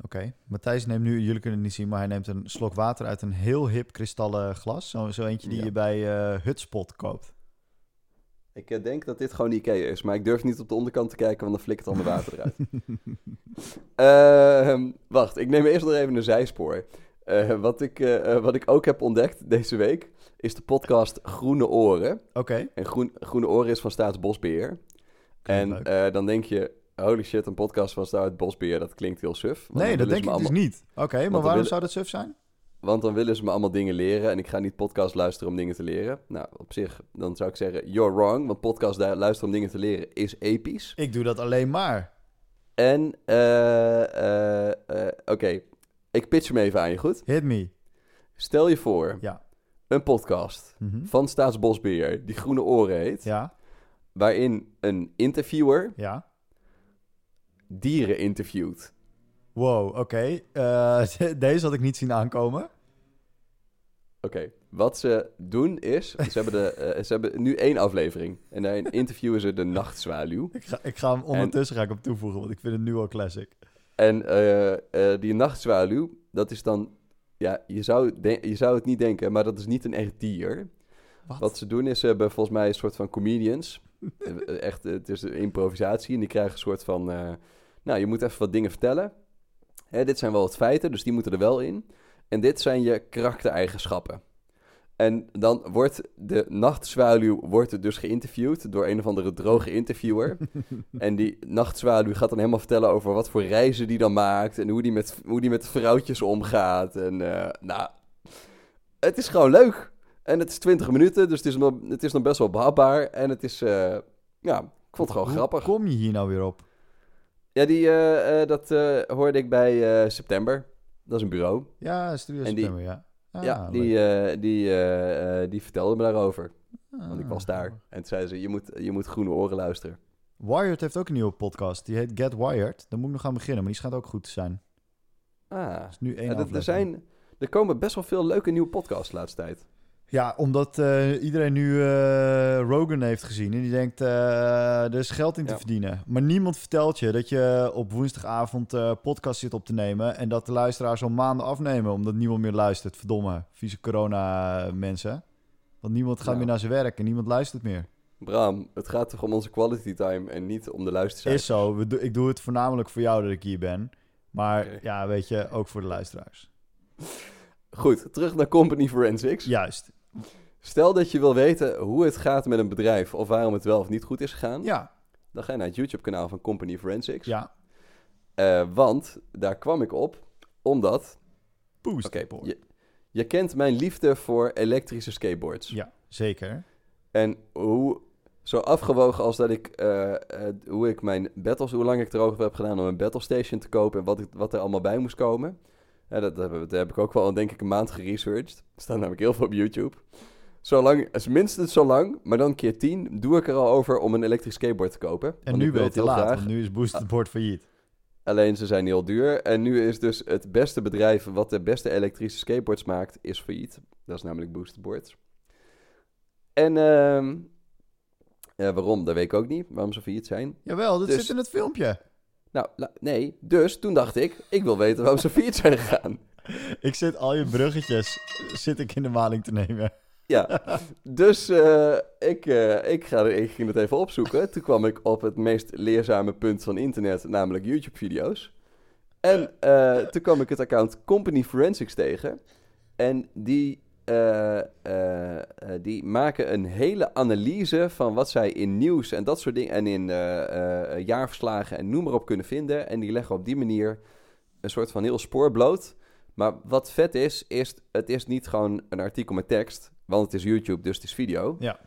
[0.00, 0.32] Oké.
[0.46, 3.22] Matthijs neemt nu, jullie kunnen het niet zien, maar hij neemt een slok water uit
[3.22, 4.90] een heel hip kristallen glas.
[4.90, 5.64] Zo, zo eentje die Ja.
[5.64, 7.32] je bij eh Hutspot koopt.
[8.52, 11.10] Ik eh, denk dat dit gewoon Ikea is, maar ik durf niet op de onderkant
[11.10, 12.56] te kijken, want dan flikkert al mijn water eruit.
[13.94, 16.84] Ehm, wacht, ik neem eerst nog even een zijspoor.
[17.24, 17.98] Eh, wat, ik,
[18.42, 22.20] wat ik ook heb ontdekt deze week, is de podcast Groene Oren.
[22.32, 22.68] Oké.
[22.74, 24.78] En Groen, Groene Oren is van Staatsbosbeheer.
[25.42, 25.82] En
[26.12, 26.70] dan denk je,
[27.02, 29.68] holy shit, een podcast van Staatsbosbeheer, dat klinkt heel suf.
[29.72, 30.84] Nee, dat denk ik dus niet.
[30.94, 32.36] Oké, maar waarom willen- zou dat suf zijn?
[32.80, 35.56] Want dan willen ze me allemaal dingen leren en ik ga niet podcast luisteren om
[35.56, 36.20] dingen te leren.
[36.28, 38.46] Nou, op zich, dan zou ik zeggen, you're wrong.
[38.46, 40.92] Want podcast lu- luisteren om dingen te leren is episch.
[40.96, 42.12] Ik doe dat alleen maar.
[42.74, 45.60] En, eh, eh, eh, oké,
[46.10, 47.22] ik pitch hem even aan je, goed?
[47.24, 47.68] Hit me.
[48.36, 49.42] Stel je voor, Ja.
[49.88, 51.04] een podcast Mhm.
[51.04, 53.54] van Staatsbosbeheer, die Groene Oren heet, Ja,
[54.12, 56.26] waarin een interviewer ja.
[57.68, 58.92] Dieren interviewt.
[59.58, 60.40] Wow, oké.
[60.52, 61.06] Eh,
[61.38, 62.68] deze had ik niet zien aankomen.
[64.20, 68.38] Oké, wat ze doen is, ze hebben, de, eh, ze hebben nu één aflevering.
[68.50, 70.48] En daarin interviewen ze de nachtzwaluw.
[70.52, 72.94] Ik ga, ik ga hem ondertussen ga ik hem toevoegen, want ik vind het nu
[72.94, 73.48] al classic.
[73.94, 74.26] En
[74.90, 76.96] eh, die nachtzwaluw, dat is dan...
[77.36, 80.68] Ja, je zou, je zou het niet denken, maar dat is niet een echt dier.
[81.26, 81.38] Wat?
[81.38, 83.82] Wat ze doen is, ze hebben volgens mij een soort van comedians.
[84.60, 86.14] Echt, het is een improvisatie.
[86.14, 87.10] En die krijgen een soort van...
[87.88, 89.12] nou, je moet even wat dingen vertellen.
[89.88, 91.86] Hè, dit zijn wel wat feiten, dus die moeten er wel in.
[92.28, 94.22] En dit zijn je karaktereigenschappen.
[94.96, 100.36] En dan wordt de nachtzwaluw wordt er dus geïnterviewd door een of andere droge interviewer.
[100.98, 104.58] en die nachtzwaluw gaat dan helemaal vertellen over wat voor reizen die dan maakt.
[104.58, 106.96] En hoe die met, hoe die met vrouwtjes omgaat.
[106.96, 107.88] En eh, nou,
[108.98, 109.90] het is gewoon leuk.
[110.22, 113.02] En het is 20 minuten, dus het is nog, het is nog best wel behapbaar.
[113.02, 113.96] En het is, eh,
[114.40, 115.64] ja, ik vond het gewoon Hoe grappig.
[115.64, 116.66] kom je hier nou weer op?
[117.58, 120.66] Ja, die, eh, eh, dat eh, hoorde ik bij September.
[121.04, 121.64] Dat is een bureau.
[121.78, 123.04] Ja, Studio En die- September, ja.
[123.30, 123.72] Ah, ja, leuk.
[123.72, 126.50] die, die, die vertelde me daarover.
[126.90, 127.48] Want ik was Ah.
[127.48, 127.66] daar.
[127.88, 129.98] En toen zei ze, je moet, je moet groene oren luisteren.
[130.36, 131.86] Wired heeft ook een nieuwe podcast.
[131.86, 132.86] Die heet Get Wired.
[132.88, 134.62] Daar moet ik nog aan beginnen, maar die schijnt ook goed te zijn.
[135.48, 137.02] Ah, Dat is nu één ja, er, zijn,
[137.38, 139.66] er komen best wel veel leuke nieuwe podcasts de laatste tijd.
[140.10, 143.52] Ja, omdat eh, iedereen nu eh, Rogan heeft gezien.
[143.52, 145.58] En die denkt, eh, er is geld in te Ja.
[145.58, 146.02] verdienen.
[146.06, 150.16] Maar niemand vertelt je dat je op woensdagavond podcast zit op te nemen.
[150.16, 151.92] En dat de luisteraars al maanden afnemen.
[151.92, 152.96] Omdat niemand meer luistert.
[152.96, 155.24] Verdomme, vieze corona mensen.
[155.80, 156.36] Want niemand gaat Ja.
[156.38, 157.86] meer naar zijn werk en niemand luistert meer.
[158.18, 161.42] Bram, het gaat toch om onze quality time en niet om de luistercijfers?
[161.42, 161.76] Is zo.
[161.76, 163.90] We do- ik doe het voornamelijk voor jou dat ik hier ben.
[164.30, 166.50] Maar ja, weet je, ook voor de luisteraars.
[167.70, 169.44] Goed, terug naar Company Forensics.
[169.44, 169.90] Juist.
[170.60, 173.78] Stel dat je wil weten hoe het gaat met een bedrijf of waarom het wel
[173.78, 174.62] of niet goed is gegaan.
[174.62, 174.92] Ja,
[175.30, 177.26] Dan ga je naar het YouTube-kanaal van Company Forensics.
[177.26, 177.56] ja.
[178.34, 180.22] Eh, want daar kwam ik op
[180.62, 181.18] omdat...
[181.80, 182.06] Boost.
[182.06, 182.58] Oké, je,
[183.10, 185.68] je kent mijn liefde voor elektrische skateboards.
[185.70, 186.64] Ja, zeker.
[187.10, 188.00] En hoe
[188.42, 190.14] zo afgewogen als dat ik, eh,
[190.66, 193.68] hoe ik mijn battles, hoe lang ik erover heb gedaan om een battle station te
[193.68, 195.58] kopen en wat, ik, wat er allemaal bij moest komen.
[196.10, 198.56] Ja, dat, heb, dat heb ik ook wel, denk ik, een maand geresearched.
[198.74, 199.96] Er staat namelijk heel veel op YouTube.
[200.60, 204.14] Zolang, is minstens zo lang, maar dan keer tien, doe ik er al over om
[204.14, 205.36] een elektrisch skateboard te kopen.
[205.44, 206.34] En nu ben je te laat, graag.
[206.34, 207.66] want nu is Boosted Board failliet.
[208.22, 209.42] Alleen ze zijn heel duur.
[209.42, 213.80] En nu is dus het beste bedrijf wat de beste elektrische skateboards maakt, is failliet.
[214.04, 215.16] Dat is namelijk Boosted Boards.
[216.52, 217.36] En ehm,
[218.56, 219.04] ja, waarom?
[219.04, 219.66] Dat weet ik ook niet.
[219.68, 220.56] Waarom ze failliet zijn.
[220.62, 222.00] Jawel, dat Dus- zit in het filmpje.
[222.52, 222.66] Nou,
[223.00, 223.36] nee.
[223.40, 226.18] Dus toen dacht ik, ik wil weten waarom ze failliet zijn gegaan.
[226.80, 228.18] Ik zit al je bruggetjes
[228.52, 229.92] zit ik in de maling te nemen.
[230.26, 230.62] Ja,
[231.02, 234.50] dus eh, ik, eh, ik, ga, ik ging het even opzoeken.
[234.50, 238.52] Toen kwam ik op het meest leerzame punt van internet, namelijk YouTube-video's.
[239.20, 242.40] En eh, toen kwam ik het account Company Forensics tegen.
[242.96, 249.12] En die, eh, eh, eh, die maken een hele analyse van wat zij in nieuws
[249.12, 249.72] en dat soort dingen...
[249.72, 252.88] en in eh, eh, jaarverslagen en noem maar op kunnen vinden.
[252.88, 254.00] En die leggen op die manier
[254.60, 255.96] een soort van heel spoor bloot.
[256.34, 259.92] Maar wat vet is, is het is niet gewoon een artikel met tekst...
[260.04, 261.56] want het is YouTube, dus het is video.
[261.58, 261.78] Ja.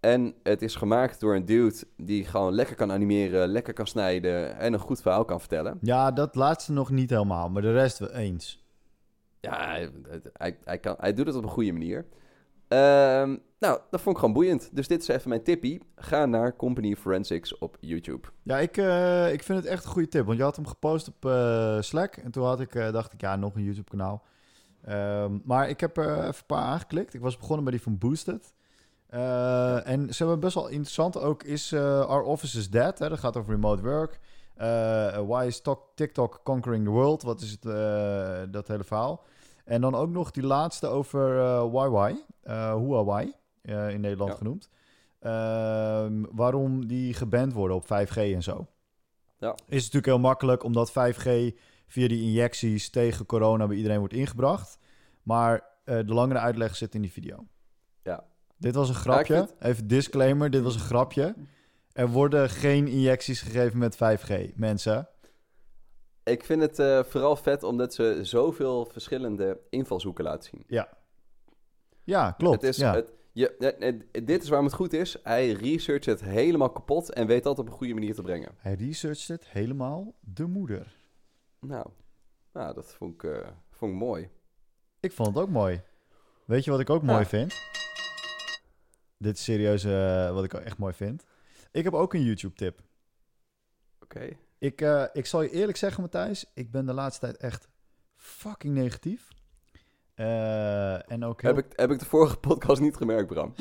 [0.00, 4.58] En het is gemaakt door een dude die gewoon lekker kan animeren, lekker kan snijden
[4.58, 5.78] en een goed verhaal kan vertellen.
[5.80, 8.61] Ja, dat laatste nog niet helemaal, maar de rest wel eens.
[9.42, 9.90] Ja, hij,
[10.32, 12.06] hij, hij, kan, hij doet het op een goede manier.
[12.68, 14.70] Ehm, nou, dat vond ik gewoon boeiend.
[14.72, 15.82] Dus dit is even mijn tippie.
[15.96, 18.28] Ga naar Company Forensics op YouTube.
[18.42, 20.26] Ja, ik, eh, ik vind het echt een goede tip.
[20.26, 22.16] Want je had hem gepost op eh, Slack.
[22.16, 24.22] En toen had ik, eh, dacht ik, ja, nog een YouTube kanaal.
[24.84, 27.14] Ehm, maar ik heb er even een paar aangeklikt.
[27.14, 28.54] Ik was begonnen bij die van Boosted.
[29.84, 32.98] En ze hebben best wel interessant ook is Our Office is Dead.
[32.98, 33.08] Hè?
[33.08, 34.20] Dat gaat over remote work.
[34.62, 37.22] Eh, why is Tok- TikTok conquering the world?
[37.22, 39.24] Wat is het, eh, dat hele verhaal.
[39.64, 41.36] En dan ook nog die laatste over
[41.72, 42.16] YY.
[42.42, 44.36] eh Huawei, eh, in Nederland Ja.
[44.36, 44.68] genoemd.
[45.18, 48.66] Ehm, waarom die geband worden op 5G en zo.
[49.38, 49.52] Ja.
[49.68, 51.54] Is natuurlijk heel makkelijk, omdat 5G
[51.86, 54.78] via die injecties tegen corona bij iedereen wordt ingebracht.
[55.22, 57.46] Maar de langere uitleg zit in die video.
[58.02, 58.24] Ja.
[58.56, 59.34] Dit was een grapje.
[59.36, 61.34] vind- Even disclaimer, dit was een grapje.
[61.92, 65.08] Er worden geen injecties gegeven met 5G, mensen.
[66.24, 70.64] Ik vind het eh, vooral vet omdat ze zoveel verschillende invalshoeken laten zien.
[72.04, 72.54] Ja, klopt.
[72.54, 72.94] Het is, ja.
[72.94, 75.16] het, je, dit is waarom het goed is.
[75.22, 78.52] Hij researcht het helemaal kapot en weet dat op een goede manier te brengen.
[78.56, 80.96] Hij researcht het helemaal de moeder.
[81.60, 81.86] Nou,
[82.52, 84.28] nou dat vond ik, eh, vond ik mooi.
[85.00, 85.82] Ik vond het ook mooi.
[86.44, 87.12] Weet je wat ik ook Ja.
[87.12, 87.54] mooi vind?
[89.18, 91.24] Dit is serieus eh, wat ik echt mooi vind.
[91.72, 92.80] Ik heb ook een YouTube-tip.
[94.00, 94.28] Oké.
[94.58, 97.68] Ik, eh, ik zal je eerlijk zeggen, Matthijs, ik ben de laatste tijd echt
[98.16, 99.28] fucking negatief.
[100.14, 101.54] Eh, en ook heel...
[101.54, 103.54] Heb, ik, heb ik de vorige podcast niet gemerkt, Bram?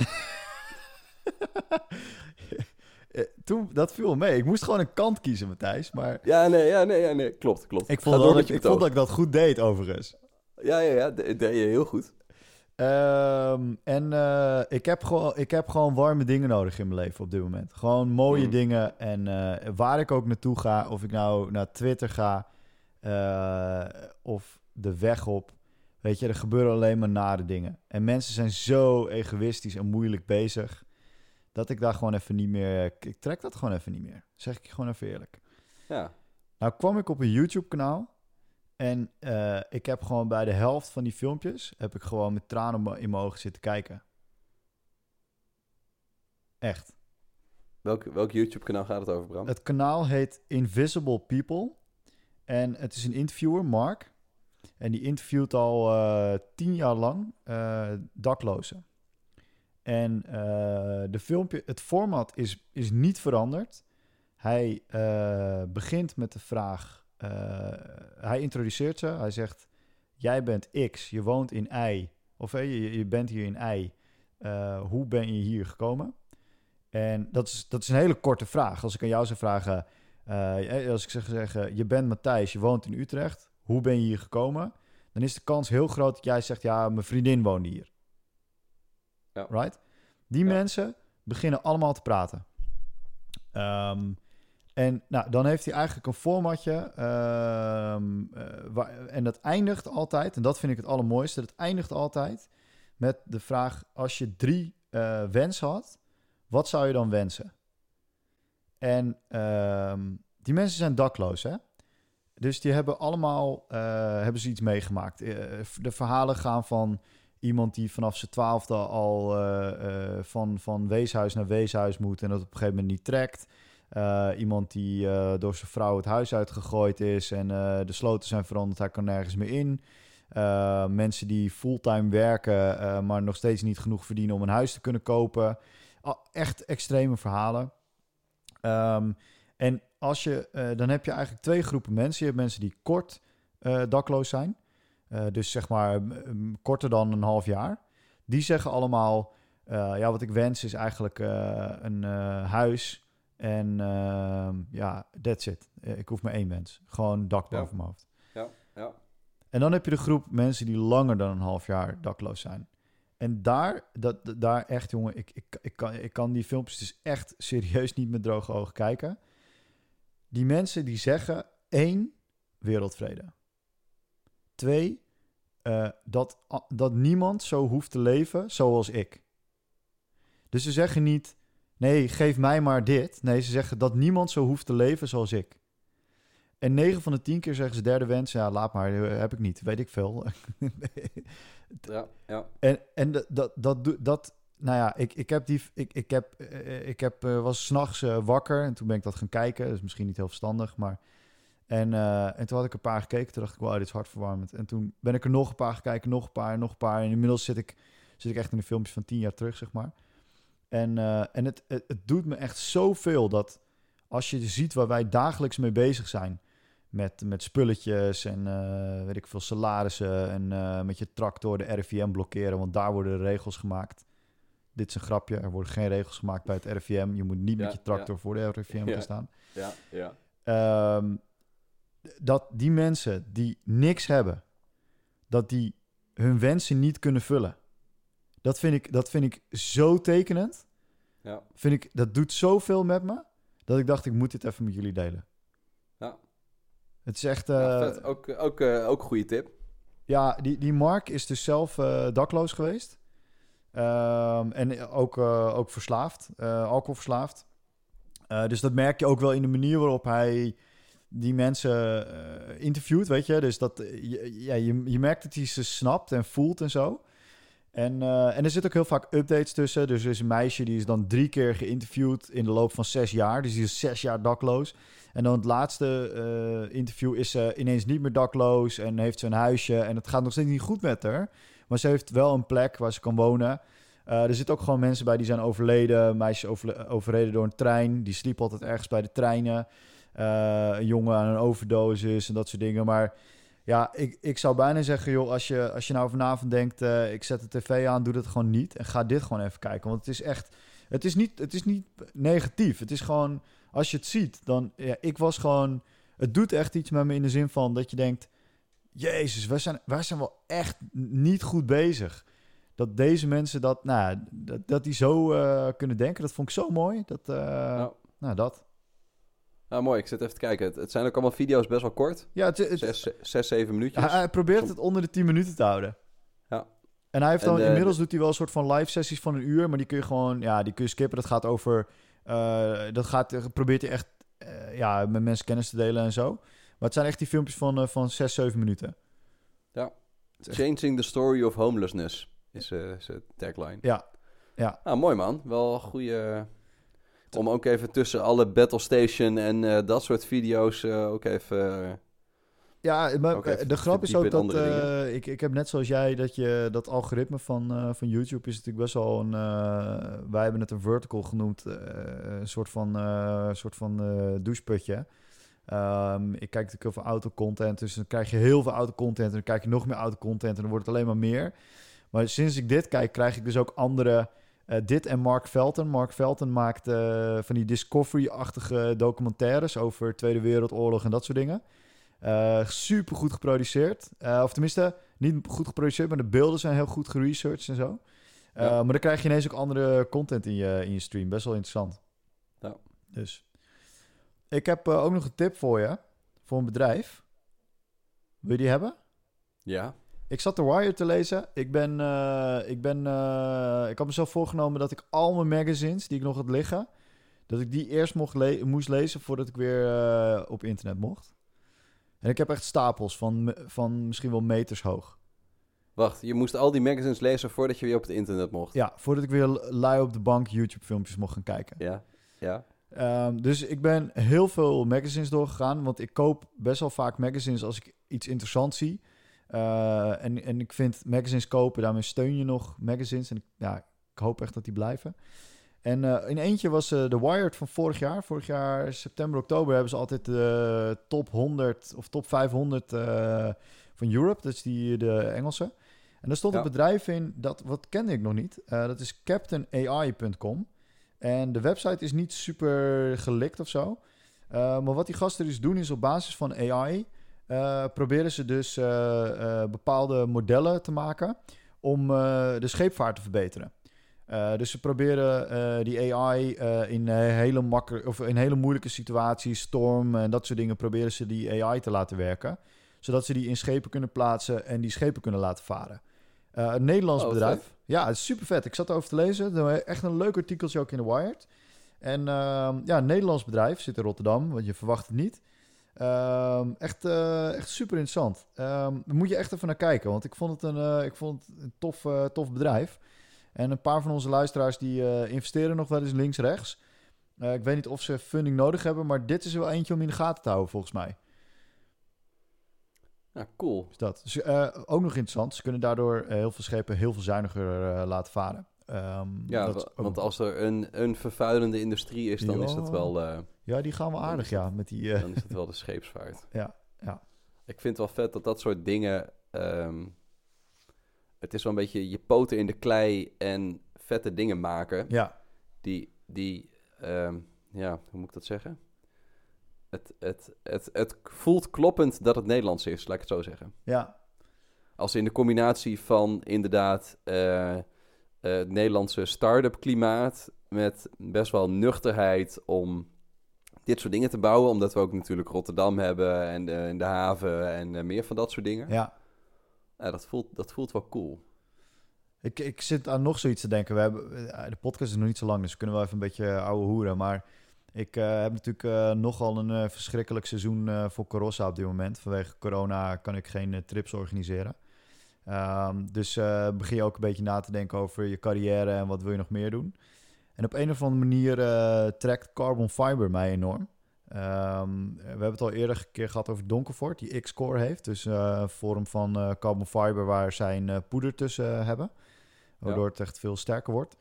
[3.12, 4.38] Eh, Toen, dat viel mee.
[4.38, 5.91] Ik moest gewoon een kant kiezen, Matthijs.
[5.91, 7.32] Maar Ja, nee, ja, nee, ja, nee.
[7.38, 7.89] Klopt, klopt.
[7.89, 10.15] ik vond, dat, ik vond dat ik dat goed deed, overigens.
[10.62, 11.10] Ja, ja, ja.
[11.10, 12.13] Deed je heel goed.
[12.82, 17.24] Ehm, en eh, ik, heb gewoon, ik heb gewoon warme dingen nodig in mijn leven
[17.24, 17.74] op dit moment.
[17.74, 18.52] Gewoon mooie Mm.
[18.52, 19.00] dingen.
[19.00, 22.48] En eh, waar ik ook naartoe ga, of ik nou naar Twitter ga
[23.00, 23.86] eh,
[24.22, 25.52] of de weg op.
[26.00, 27.80] Weet je, er gebeuren alleen maar nare dingen.
[27.88, 30.84] En mensen zijn zo egoïstisch en moeilijk bezig.
[31.52, 32.86] Dat ik daar gewoon even niet meer.
[33.00, 34.26] Ik trek dat gewoon even niet meer.
[34.36, 35.39] Zeg ik je gewoon even eerlijk.
[35.88, 36.12] Ja.
[36.58, 38.10] Nou kwam ik op een YouTube-kanaal.
[38.82, 41.74] En eh, ik heb gewoon bij de helft van die filmpjes...
[41.78, 44.04] heb ik gewoon met tranen in mijn- ogen zitten kijken.
[46.58, 46.96] Echt.
[47.82, 49.48] Welk, welk YouTube-kanaal gaat het over, Bram?
[49.48, 51.72] Het kanaal heet Invisible People.
[52.44, 54.12] En het is een interviewer, Mark.
[54.78, 58.86] En die interviewt al eh, tien jaar lang eh, daklozen.
[59.82, 60.22] En
[61.12, 63.84] de filmpje, het format is, is niet veranderd.
[64.36, 64.84] Hij
[65.67, 67.01] begint met de vraag...
[67.22, 67.72] eh,
[68.16, 69.06] hij introduceert ze.
[69.06, 69.70] Hij zegt...
[70.16, 72.10] Jij bent X, je woont in Y.
[72.38, 73.92] Of eh, je, je bent hier in Y.
[74.38, 76.14] Eh, hoe ben je hier gekomen?
[76.90, 78.84] En dat is, dat is een hele korte vraag.
[78.84, 79.86] Als ik aan jou zou vragen...
[80.90, 83.50] als ik zeg zeggen, je bent Matthijs, je woont in Utrecht.
[83.62, 84.74] Hoe ben je hier gekomen?
[85.14, 86.62] Dan is de kans heel groot dat jij zegt...
[86.62, 87.92] Ja, mijn vriendin woonde hier.
[89.34, 89.48] Ja.
[89.50, 89.80] Right?
[90.28, 90.52] Die Ja.
[90.52, 92.46] mensen beginnen allemaal te praten.
[93.52, 94.12] Ehm,
[94.74, 96.92] en nou, dan heeft hij eigenlijk een formatje.
[96.96, 101.42] ehm, eh, en dat eindigt altijd, en dat vind ik het allermooiste.
[101.42, 102.50] Dat eindigt altijd
[102.96, 106.00] met de vraag: als je drie eh, wensen had,
[106.48, 107.54] wat zou je dan wensen?
[108.78, 111.56] En ehm, die mensen zijn dakloos, hè?
[112.34, 113.80] Dus die hebben allemaal eh,
[114.22, 115.18] hebben ze iets meegemaakt.
[115.82, 117.02] De verhalen gaan van
[117.40, 119.30] iemand die vanaf zijn twaalfde al
[120.24, 123.48] van, van weeshuis naar weeshuis moet en dat op een gegeven moment niet trekt.
[123.91, 128.27] Eh, iemand die eh, door zijn vrouw het huis uitgegooid is en eh, de sloten
[128.27, 129.82] zijn veranderd, hij kan nergens meer in.
[130.95, 135.04] Mensen die fulltime werken, maar nog steeds niet genoeg verdienen om een huis te kunnen
[135.04, 135.58] kopen.
[136.32, 137.71] Echt extreme verhalen.
[138.62, 139.12] Ehm,
[139.58, 142.19] en als je, dan heb je eigenlijk twee groepen mensen.
[142.19, 143.21] Je hebt mensen die kort
[143.89, 144.56] dakloos zijn.
[145.32, 146.01] Dus zeg maar
[146.62, 147.80] korter dan een half jaar.
[148.25, 149.34] Die zeggen allemaal,
[149.69, 151.19] ja, wat ik wens is eigenlijk
[151.82, 152.04] een
[152.43, 153.11] huis.
[153.41, 155.69] En ehm, ja, that's it.
[155.82, 156.82] Eh, ik hoef maar één wens.
[156.86, 157.60] Gewoon dak Ja.
[157.60, 158.08] boven mijn hoofd.
[158.34, 158.93] Ja, ja.
[159.49, 162.67] En dan heb je de groep mensen die langer dan een half jaar dakloos zijn.
[163.17, 166.99] En daar, dat, daar echt, jongen, ik, ik, ik, kan, ik kan die filmpjes dus
[167.04, 169.19] echt serieus niet met droge ogen kijken.
[170.27, 172.13] Die mensen die zeggen één
[172.58, 173.25] wereldvrede.
[174.56, 175.01] Twee,
[175.62, 179.23] eh, dat, dat niemand zo hoeft te leven zoals ik.
[180.49, 181.36] Dus ze zeggen niet,
[181.82, 183.24] nee, geef mij maar dit.
[183.24, 185.60] Nee, ze zeggen dat niemand zo hoeft te leven zoals ik.
[186.60, 189.34] En 9 van de 10 keer zeggen ze derde wens, ja, laat maar, eh, heb
[189.34, 190.26] ik niet, weet ik veel.
[191.82, 192.46] Ja, ja.
[192.60, 196.34] En, en dat, dat, dat, dat, nou ja, ik, ik heb die, ik, ik heb,
[196.34, 199.65] eh, ik heb, eh, was s'nachts nachts wakker en toen ben ik dat gaan kijken.
[199.65, 201.00] Dat is misschien niet heel verstandig, maar.
[201.65, 201.94] En,
[202.36, 204.54] en toen had ik een paar gekeken, toen dacht ik, wow, dit is hartverwarmend.
[204.54, 207.02] En toen ben ik er nog een paar gekeken, nog een paar, nog een paar.
[207.02, 207.76] En inmiddels zit ik,
[208.17, 209.91] zit ik echt in de filmpjes van tien jaar terug, zeg maar.
[210.72, 213.60] En, eh, en het, het, het doet me echt zoveel dat
[214.08, 216.42] als je ziet waar wij dagelijks mee bezig zijn.
[216.90, 220.30] Met, met spulletjes en eh, weet ik veel, salarissen.
[220.30, 224.06] En eh, met je tractor de RIVM blokkeren, want daar worden de regels gemaakt.
[224.74, 227.14] Dit is een grapje, er worden geen regels gemaakt bij het RIVM.
[227.14, 228.94] Je moet niet Ja, met je tractor voor de RIVM Ja.
[228.94, 229.30] gaan staan.
[229.54, 230.16] Ja, ja.
[230.44, 231.16] Ehm,
[232.22, 234.44] dat die mensen die niks hebben,
[235.28, 235.76] dat die
[236.14, 237.56] hun wensen niet kunnen vullen.
[238.41, 240.65] Dat vind ik, dat vind ik zo tekenend.
[241.21, 241.43] Ja.
[241.54, 243.23] Vind ik, dat doet zoveel met me,
[243.63, 245.25] dat ik dacht, ik moet dit even met jullie delen.
[245.99, 246.17] Ja.
[247.04, 247.47] Het is echt...
[247.47, 248.10] Ja, eh.
[248.10, 249.49] Ook, ook, eh, ook een goede tip.
[250.06, 252.99] Ja, die, die Mark is dus zelf eh, dakloos geweest.
[253.71, 257.45] Ehm, en ook, eh, ook verslaafd, eh, alcoholverslaafd.
[258.27, 260.56] Eh, dus dat merk je ook wel in de manier waarop hij
[261.10, 263.39] die mensen eh, interviewt, weet je.
[263.39, 267.01] Dus dat, eh, ja, je, je merkt dat hij ze snapt en voelt en zo.
[267.72, 269.88] En, eh, en er zitten ook heel vaak updates tussen.
[269.88, 272.86] Dus er is een meisje die is dan drie keer geïnterviewd in de loop van
[272.86, 273.42] zes jaar.
[273.42, 274.76] Dus die is zes jaar dakloos.
[275.14, 276.12] En dan het laatste
[276.70, 279.80] eh, interview is ze ineens niet meer dakloos en heeft ze een huisje.
[279.80, 281.30] En het gaat nog steeds niet goed met haar.
[281.68, 283.62] Maar ze heeft wel een plek waar ze kan wonen.
[284.06, 286.02] Eh, er zitten ook gewoon mensen bij die zijn overleden.
[286.04, 288.04] Een meisje overle- overleden door een trein.
[288.04, 289.68] Die sliep altijd ergens bij de treinen.
[290.14, 292.86] Een jongen aan een overdosis en dat soort dingen.
[292.86, 293.14] Maar
[293.63, 297.13] ja, ik, ik zou bijna zeggen, joh, als je, als je nou vanavond denkt, eh,
[297.13, 298.76] ik zet de tv aan, doe dat gewoon niet.
[298.76, 299.89] En ga dit gewoon even kijken.
[299.89, 300.56] Want het is echt,
[300.89, 302.80] het is niet, het is niet negatief.
[302.80, 305.84] Het is gewoon, als je het ziet, dan, ja, ik was gewoon,
[306.17, 308.28] het doet echt iets met me in de zin van dat je denkt,
[308.91, 312.26] jezus, wij zijn, wij zijn wel echt niet goed bezig.
[312.76, 316.54] Dat deze mensen dat, nou, dat, dat die zo eh, kunnen denken, dat vond ik
[316.54, 317.04] zo mooi.
[317.06, 318.63] Dat, eh, nou, dat.
[319.72, 320.00] Nou, mooi.
[320.00, 320.66] Ik zit even te kijken.
[320.66, 322.28] Het, het zijn ook allemaal video's best wel kort.
[322.32, 324.04] Ja, het, het, Zes, zes zeven minuutjes.
[324.04, 325.98] hij, hij probeert het onder de 10 minuten te houden.
[326.50, 326.66] Ja.
[327.10, 329.20] En hij heeft En dan, de- inmiddels doet hij wel een soort van live sessies
[329.20, 331.18] van een uur, maar die kun je gewoon, ja, die kun je skippen.
[331.18, 331.88] Dat gaat over,
[332.24, 334.08] eh, dat gaat, probeert hij echt,
[334.38, 336.30] eh, ja, met mensen kennis te delen en zo.
[336.34, 338.96] Maar het zijn echt die filmpjes van, eh, van 6, 7 minuten.
[340.44, 343.78] Changing the story of homelessness is eh, zijn tagline.
[343.82, 344.06] Ja,
[344.56, 344.80] ja.
[344.84, 345.42] Nou, mooi man.
[345.46, 346.46] Wel een goede...
[347.38, 351.84] Om ook even tussen alle Battle Station en eh, dat soort video's eh, ook even...
[351.84, 351.91] eh,
[352.80, 354.54] Ja, maar de grap is ook dat
[355.08, 358.84] ik, ik heb net zoals jij dat je dat algoritme van, van YouTube is natuurlijk
[358.84, 359.32] best wel een.
[360.32, 362.96] wij hebben het een vertical genoemd, een soort van,
[363.56, 363.98] soort van
[364.41, 365.06] doucheputje.
[365.65, 369.34] Ehm, ik kijk natuurlijk heel veel autocontent, dus dan krijg je heel veel autocontent en
[369.34, 371.54] dan krijg je nog meer autocontent en dan wordt het alleen maar meer.
[372.10, 374.30] Maar sinds ik dit kijk, krijg ik dus ook andere.
[374.72, 375.88] Eh, dit en Mark Felton.
[375.88, 381.64] Mark Felton maakt eh, van die Discovery-achtige documentaires over Tweede Wereldoorlog en dat soort dingen.
[382.20, 384.10] Eh super goed geproduceerd.
[384.20, 388.00] Of tenminste, niet goed geproduceerd, maar de beelden zijn heel goed geresearched en zo.
[388.56, 388.84] Ja.
[388.84, 391.30] Maar dan krijg je ineens ook andere content in je, in je stream.
[391.30, 392.02] Best wel interessant.
[392.60, 392.76] Ja.
[393.08, 393.46] Dus.
[394.48, 395.98] Ik heb ook nog een tip voor je.
[396.46, 397.24] Voor een bedrijf.
[398.40, 398.96] Wil je die hebben?
[399.64, 399.96] ja.
[400.32, 401.46] Ik zat The Wire te lezen.
[401.54, 406.08] Ik ben, eh, ik ben, eh, ik had mezelf voorgenomen dat ik al mijn magazines
[406.08, 406.88] die ik nog had liggen,
[407.46, 411.34] dat ik die eerst mocht le- moest lezen voordat ik weer eh, op internet mocht.
[412.20, 415.17] En ik heb echt stapels van, van misschien wel meters hoog.
[415.94, 418.74] Wacht, je moest al die magazines lezen voordat je weer op het internet mocht.
[418.74, 421.76] Ja, voordat ik weer lui op de bank YouTube filmpjes mocht gaan kijken.
[421.80, 422.04] Ja.
[422.39, 422.65] Ja.
[422.89, 425.84] Ehm, dus ik ben heel veel magazines doorgegaan.
[425.84, 429.02] Want ik koop best wel vaak magazines als ik iets interessants zie.
[429.52, 433.29] Eh, en, en ik vind magazines kopen, daarmee steun je nog magazines.
[433.29, 433.77] En ik, ja,
[434.13, 435.15] ik hoop echt dat die blijven.
[435.81, 438.23] En eh, in eentje was eh The Wired van vorig jaar.
[438.23, 443.49] Vorig jaar, september, oktober, hebben ze altijd de top 100 of top 500 eh,
[443.95, 444.41] van Europe.
[444.41, 445.63] Dat is die, de Engelse.
[446.21, 446.60] En daar stond Ja.
[446.60, 448.62] een bedrijf in, dat, wat kende ik nog niet.
[448.65, 450.67] Eh, dat is captainai.com.
[451.17, 453.99] En de website is niet super gelikt of zo.
[454.49, 457.06] Maar wat die gasten dus doen is op basis van AI...
[457.52, 461.37] Uh, proberen ze dus uh, bepaalde modellen te maken...
[461.79, 462.17] om uh,
[462.60, 463.71] de scheepvaart te verbeteren.
[464.25, 468.56] Eh, dus ze proberen eh, die AI eh, in, eh, hele makkelijk of in hele
[468.56, 472.58] moeilijke situaties, storm en dat soort dingen, proberen ze die AI te laten werken.
[472.99, 476.02] Zodat ze die in schepen kunnen plaatsen en die schepen kunnen laten varen.
[476.52, 477.60] Eh, een Nederlands Oh, bedrijf.
[477.63, 477.73] vet.
[477.85, 478.65] Ja, het is super vet.
[478.65, 479.85] Ik zat erover te lezen.
[479.85, 481.47] Echt een leuk artikeltje ook in de Wired.
[481.99, 485.41] En ehm, ja, een Nederlands bedrijf zit in Rotterdam, want je verwacht het niet.
[485.94, 488.46] Ehm, echt, eh, echt super interessant.
[488.54, 491.15] Ehm daar moet je echt even naar kijken, want ik vond het een, eh, ik
[491.15, 493.00] vond het een tof, eh, tof bedrijf.
[493.54, 496.79] En een paar van onze luisteraars die investeren nog wel eens links-rechts.
[497.39, 500.02] Ik weet niet of ze funding nodig hebben, maar dit is er wel eentje om
[500.02, 501.17] in de gaten te houden, volgens mij.
[503.33, 503.87] Ja, cool.
[503.92, 504.21] Is dat.
[504.23, 504.44] Dus,
[504.85, 508.67] ook nog interessant, ze kunnen daardoor heel veel schepen heel veel zuiniger laten varen.
[508.85, 513.44] Ehm, Ja, dat want als er een, een vervuilende industrie is, dan is dat wel,
[513.64, 515.14] ja, die gaan wel aardig, ja, met die...
[515.14, 516.46] eh, dan is het wel de scheepsvaart.
[516.52, 517.22] Ja, ja.
[517.66, 519.30] Ik vind het wel vet dat dat soort dingen...
[519.52, 520.06] ehm,
[521.40, 525.06] het is wel een beetje je poten in de klei en vette dingen maken.
[525.10, 525.42] ja,
[525.82, 527.40] Die, die ehm,
[527.72, 528.80] ja, hoe moet ik dat zeggen?
[529.90, 533.74] Het, het, het, het voelt kloppend dat het Nederlands is, laat ik het zo zeggen.
[533.84, 534.20] ja,
[534.96, 537.84] Als in de combinatie van inderdaad eh, eh,
[538.40, 543.11] het Nederlandse start-up klimaat met best wel nuchterheid om
[543.92, 544.69] dit soort dingen te bouwen.
[544.69, 548.35] Omdat we ook natuurlijk Rotterdam hebben en de, en de haven en eh, meer van
[548.35, 548.89] dat soort dingen.
[548.89, 549.19] ja.
[550.02, 551.42] Ja, dat, voelt, dat voelt wel cool.
[552.42, 553.96] Ik, ik zit aan nog zoiets te denken.
[553.96, 556.17] We hebben, eh, de podcast is nog niet zo lang, dus we kunnen wel even
[556.17, 557.17] een beetje eh, ouwe hoeren.
[557.17, 557.46] Maar
[557.94, 562.19] ik heb natuurlijk eh, nogal een verschrikkelijk seizoen voor Corossa op dit moment.
[562.19, 564.75] Vanwege corona kan ik geen trips organiseren.
[565.46, 566.33] Ehm, dus
[566.73, 569.37] begin je ook een beetje na te denken over je carrière en wat wil je
[569.37, 569.96] nog meer doen.
[570.56, 573.87] En op een of andere manier eh, trekt carbon fiber mij enorm.
[574.27, 578.06] Ehm, we hebben het al eerder een keer gehad over Donkervoort, die X-core heeft.
[578.06, 582.12] Dus eh, een vorm van eh, carbon fiber waar zij een eh, poeder tussen hebben.
[582.79, 584.15] Waardoor het echt veel sterker wordt.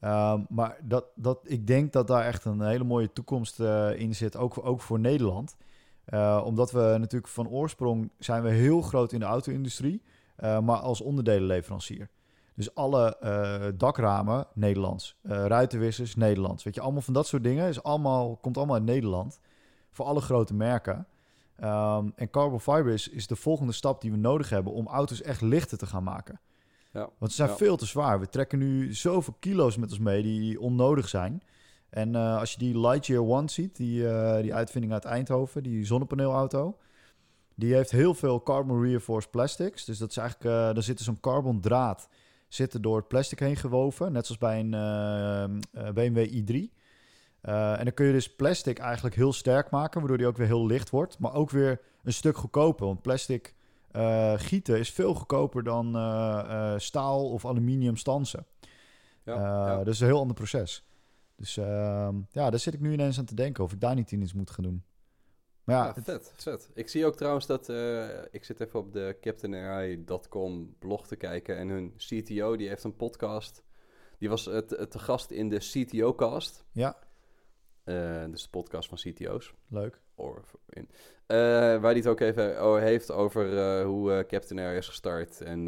[0.00, 3.60] Ehm, maar dat, dat, ik denk dat daar echt een hele mooie toekomst
[3.96, 5.56] in zit, ook, ook voor Nederland.
[6.44, 10.02] Omdat we natuurlijk van oorsprong zijn we heel groot in de auto-industrie,
[10.36, 12.08] eh, maar als onderdelenleverancier.
[12.54, 16.64] Dus alle eh, dakramen Nederlands, eh, ruitenwissers Nederlands.
[16.64, 19.40] Weet je, allemaal van dat soort dingen is allemaal, komt allemaal uit Nederland.
[19.90, 21.06] Voor alle grote merken.
[21.56, 25.22] Ehm, en carbon fiber is, is de volgende stap die we nodig hebben om auto's
[25.22, 26.40] echt lichter te gaan maken.
[26.92, 27.08] Ja.
[27.18, 27.56] Want ze zijn Ja.
[27.56, 28.20] veel te zwaar.
[28.20, 31.42] We trekken nu zoveel kilo's met ons mee die onnodig zijn.
[31.90, 33.98] En eh, als je die Lightyear One ziet, die,
[34.42, 36.78] die uitvinding uit Eindhoven, die zonnepaneelauto,
[37.54, 39.84] die heeft heel veel carbon reinforced plastics.
[39.84, 42.08] Dus dat is eigenlijk, daar zit zo'n carbon draad
[42.54, 46.72] zitten door het plastic heen gewoven, net zoals bij een eh, eh, BMW i3.
[47.40, 50.46] Eh, en dan kun je dus plastic eigenlijk heel sterk maken, waardoor die ook weer
[50.46, 52.86] heel licht wordt, maar ook weer een stuk goedkoper.
[52.86, 53.54] Want plastic
[54.36, 55.86] gieten is veel goedkoper dan
[56.80, 58.46] staal of aluminium stansen.
[59.24, 60.84] Ja, is een heel ander proces.
[61.36, 64.12] Dus ehm, ja, daar zit ik nu ineens aan te denken of ik daar niet
[64.12, 64.82] iets moet gaan doen.
[65.72, 66.70] Ja, Ja, het- vet, vet.
[66.74, 67.68] Ik zie ook trouwens dat...
[67.68, 71.56] eh, ik zit even op de CaptainAI.com blog te kijken.
[71.56, 73.62] En hun CTO, die heeft een podcast.
[74.18, 76.64] Die was eh, te te gast in de CTO-cast.
[76.72, 76.96] ja,
[77.84, 79.54] Eh, dus de podcast van CTO's.
[79.68, 80.00] leuk.
[80.68, 80.88] In.
[81.26, 85.40] Waar hij het ook even o- heeft over hoe Captain Air is gestart.
[85.40, 85.64] En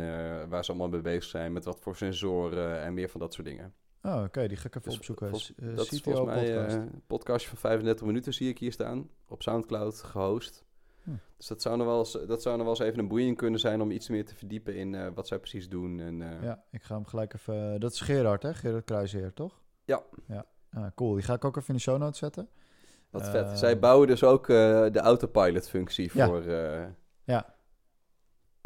[0.49, 1.53] waar ze allemaal mee bezig zijn.
[1.53, 3.75] Met wat voor sensoren en meer van dat soort dingen.
[4.07, 5.29] Oh, oké, die ga ik even Dus opzoeken.
[5.29, 6.77] vol- S- eh, dat is volgens mij podcast.
[6.77, 9.09] eh, een podcastje van 35 minuten zie ik hier staan.
[9.29, 10.65] Op Soundcloud gehost.
[11.03, 11.11] Hm.
[11.37, 13.61] Dus dat zou, nog wel eens, dat zou nog wel eens even een boeiing kunnen
[13.61, 16.01] zijn om iets meer te verdiepen in eh, wat zij precies doen.
[16.01, 17.81] En, Ja, ik ga hem gelijk even...
[17.81, 18.55] Dat is Gerard, hè?
[18.55, 19.61] Gerard Kruisheer, toch?
[19.85, 20.03] Ja.
[20.27, 21.15] Ja, ah, cool.
[21.15, 22.49] Die ga ik ook even in de show notes zetten.
[23.11, 23.59] Wat vet.
[23.59, 26.27] Zij bouwen dus ook de autopilot-functie Ja.
[26.27, 26.43] voor.
[27.25, 27.54] Ja.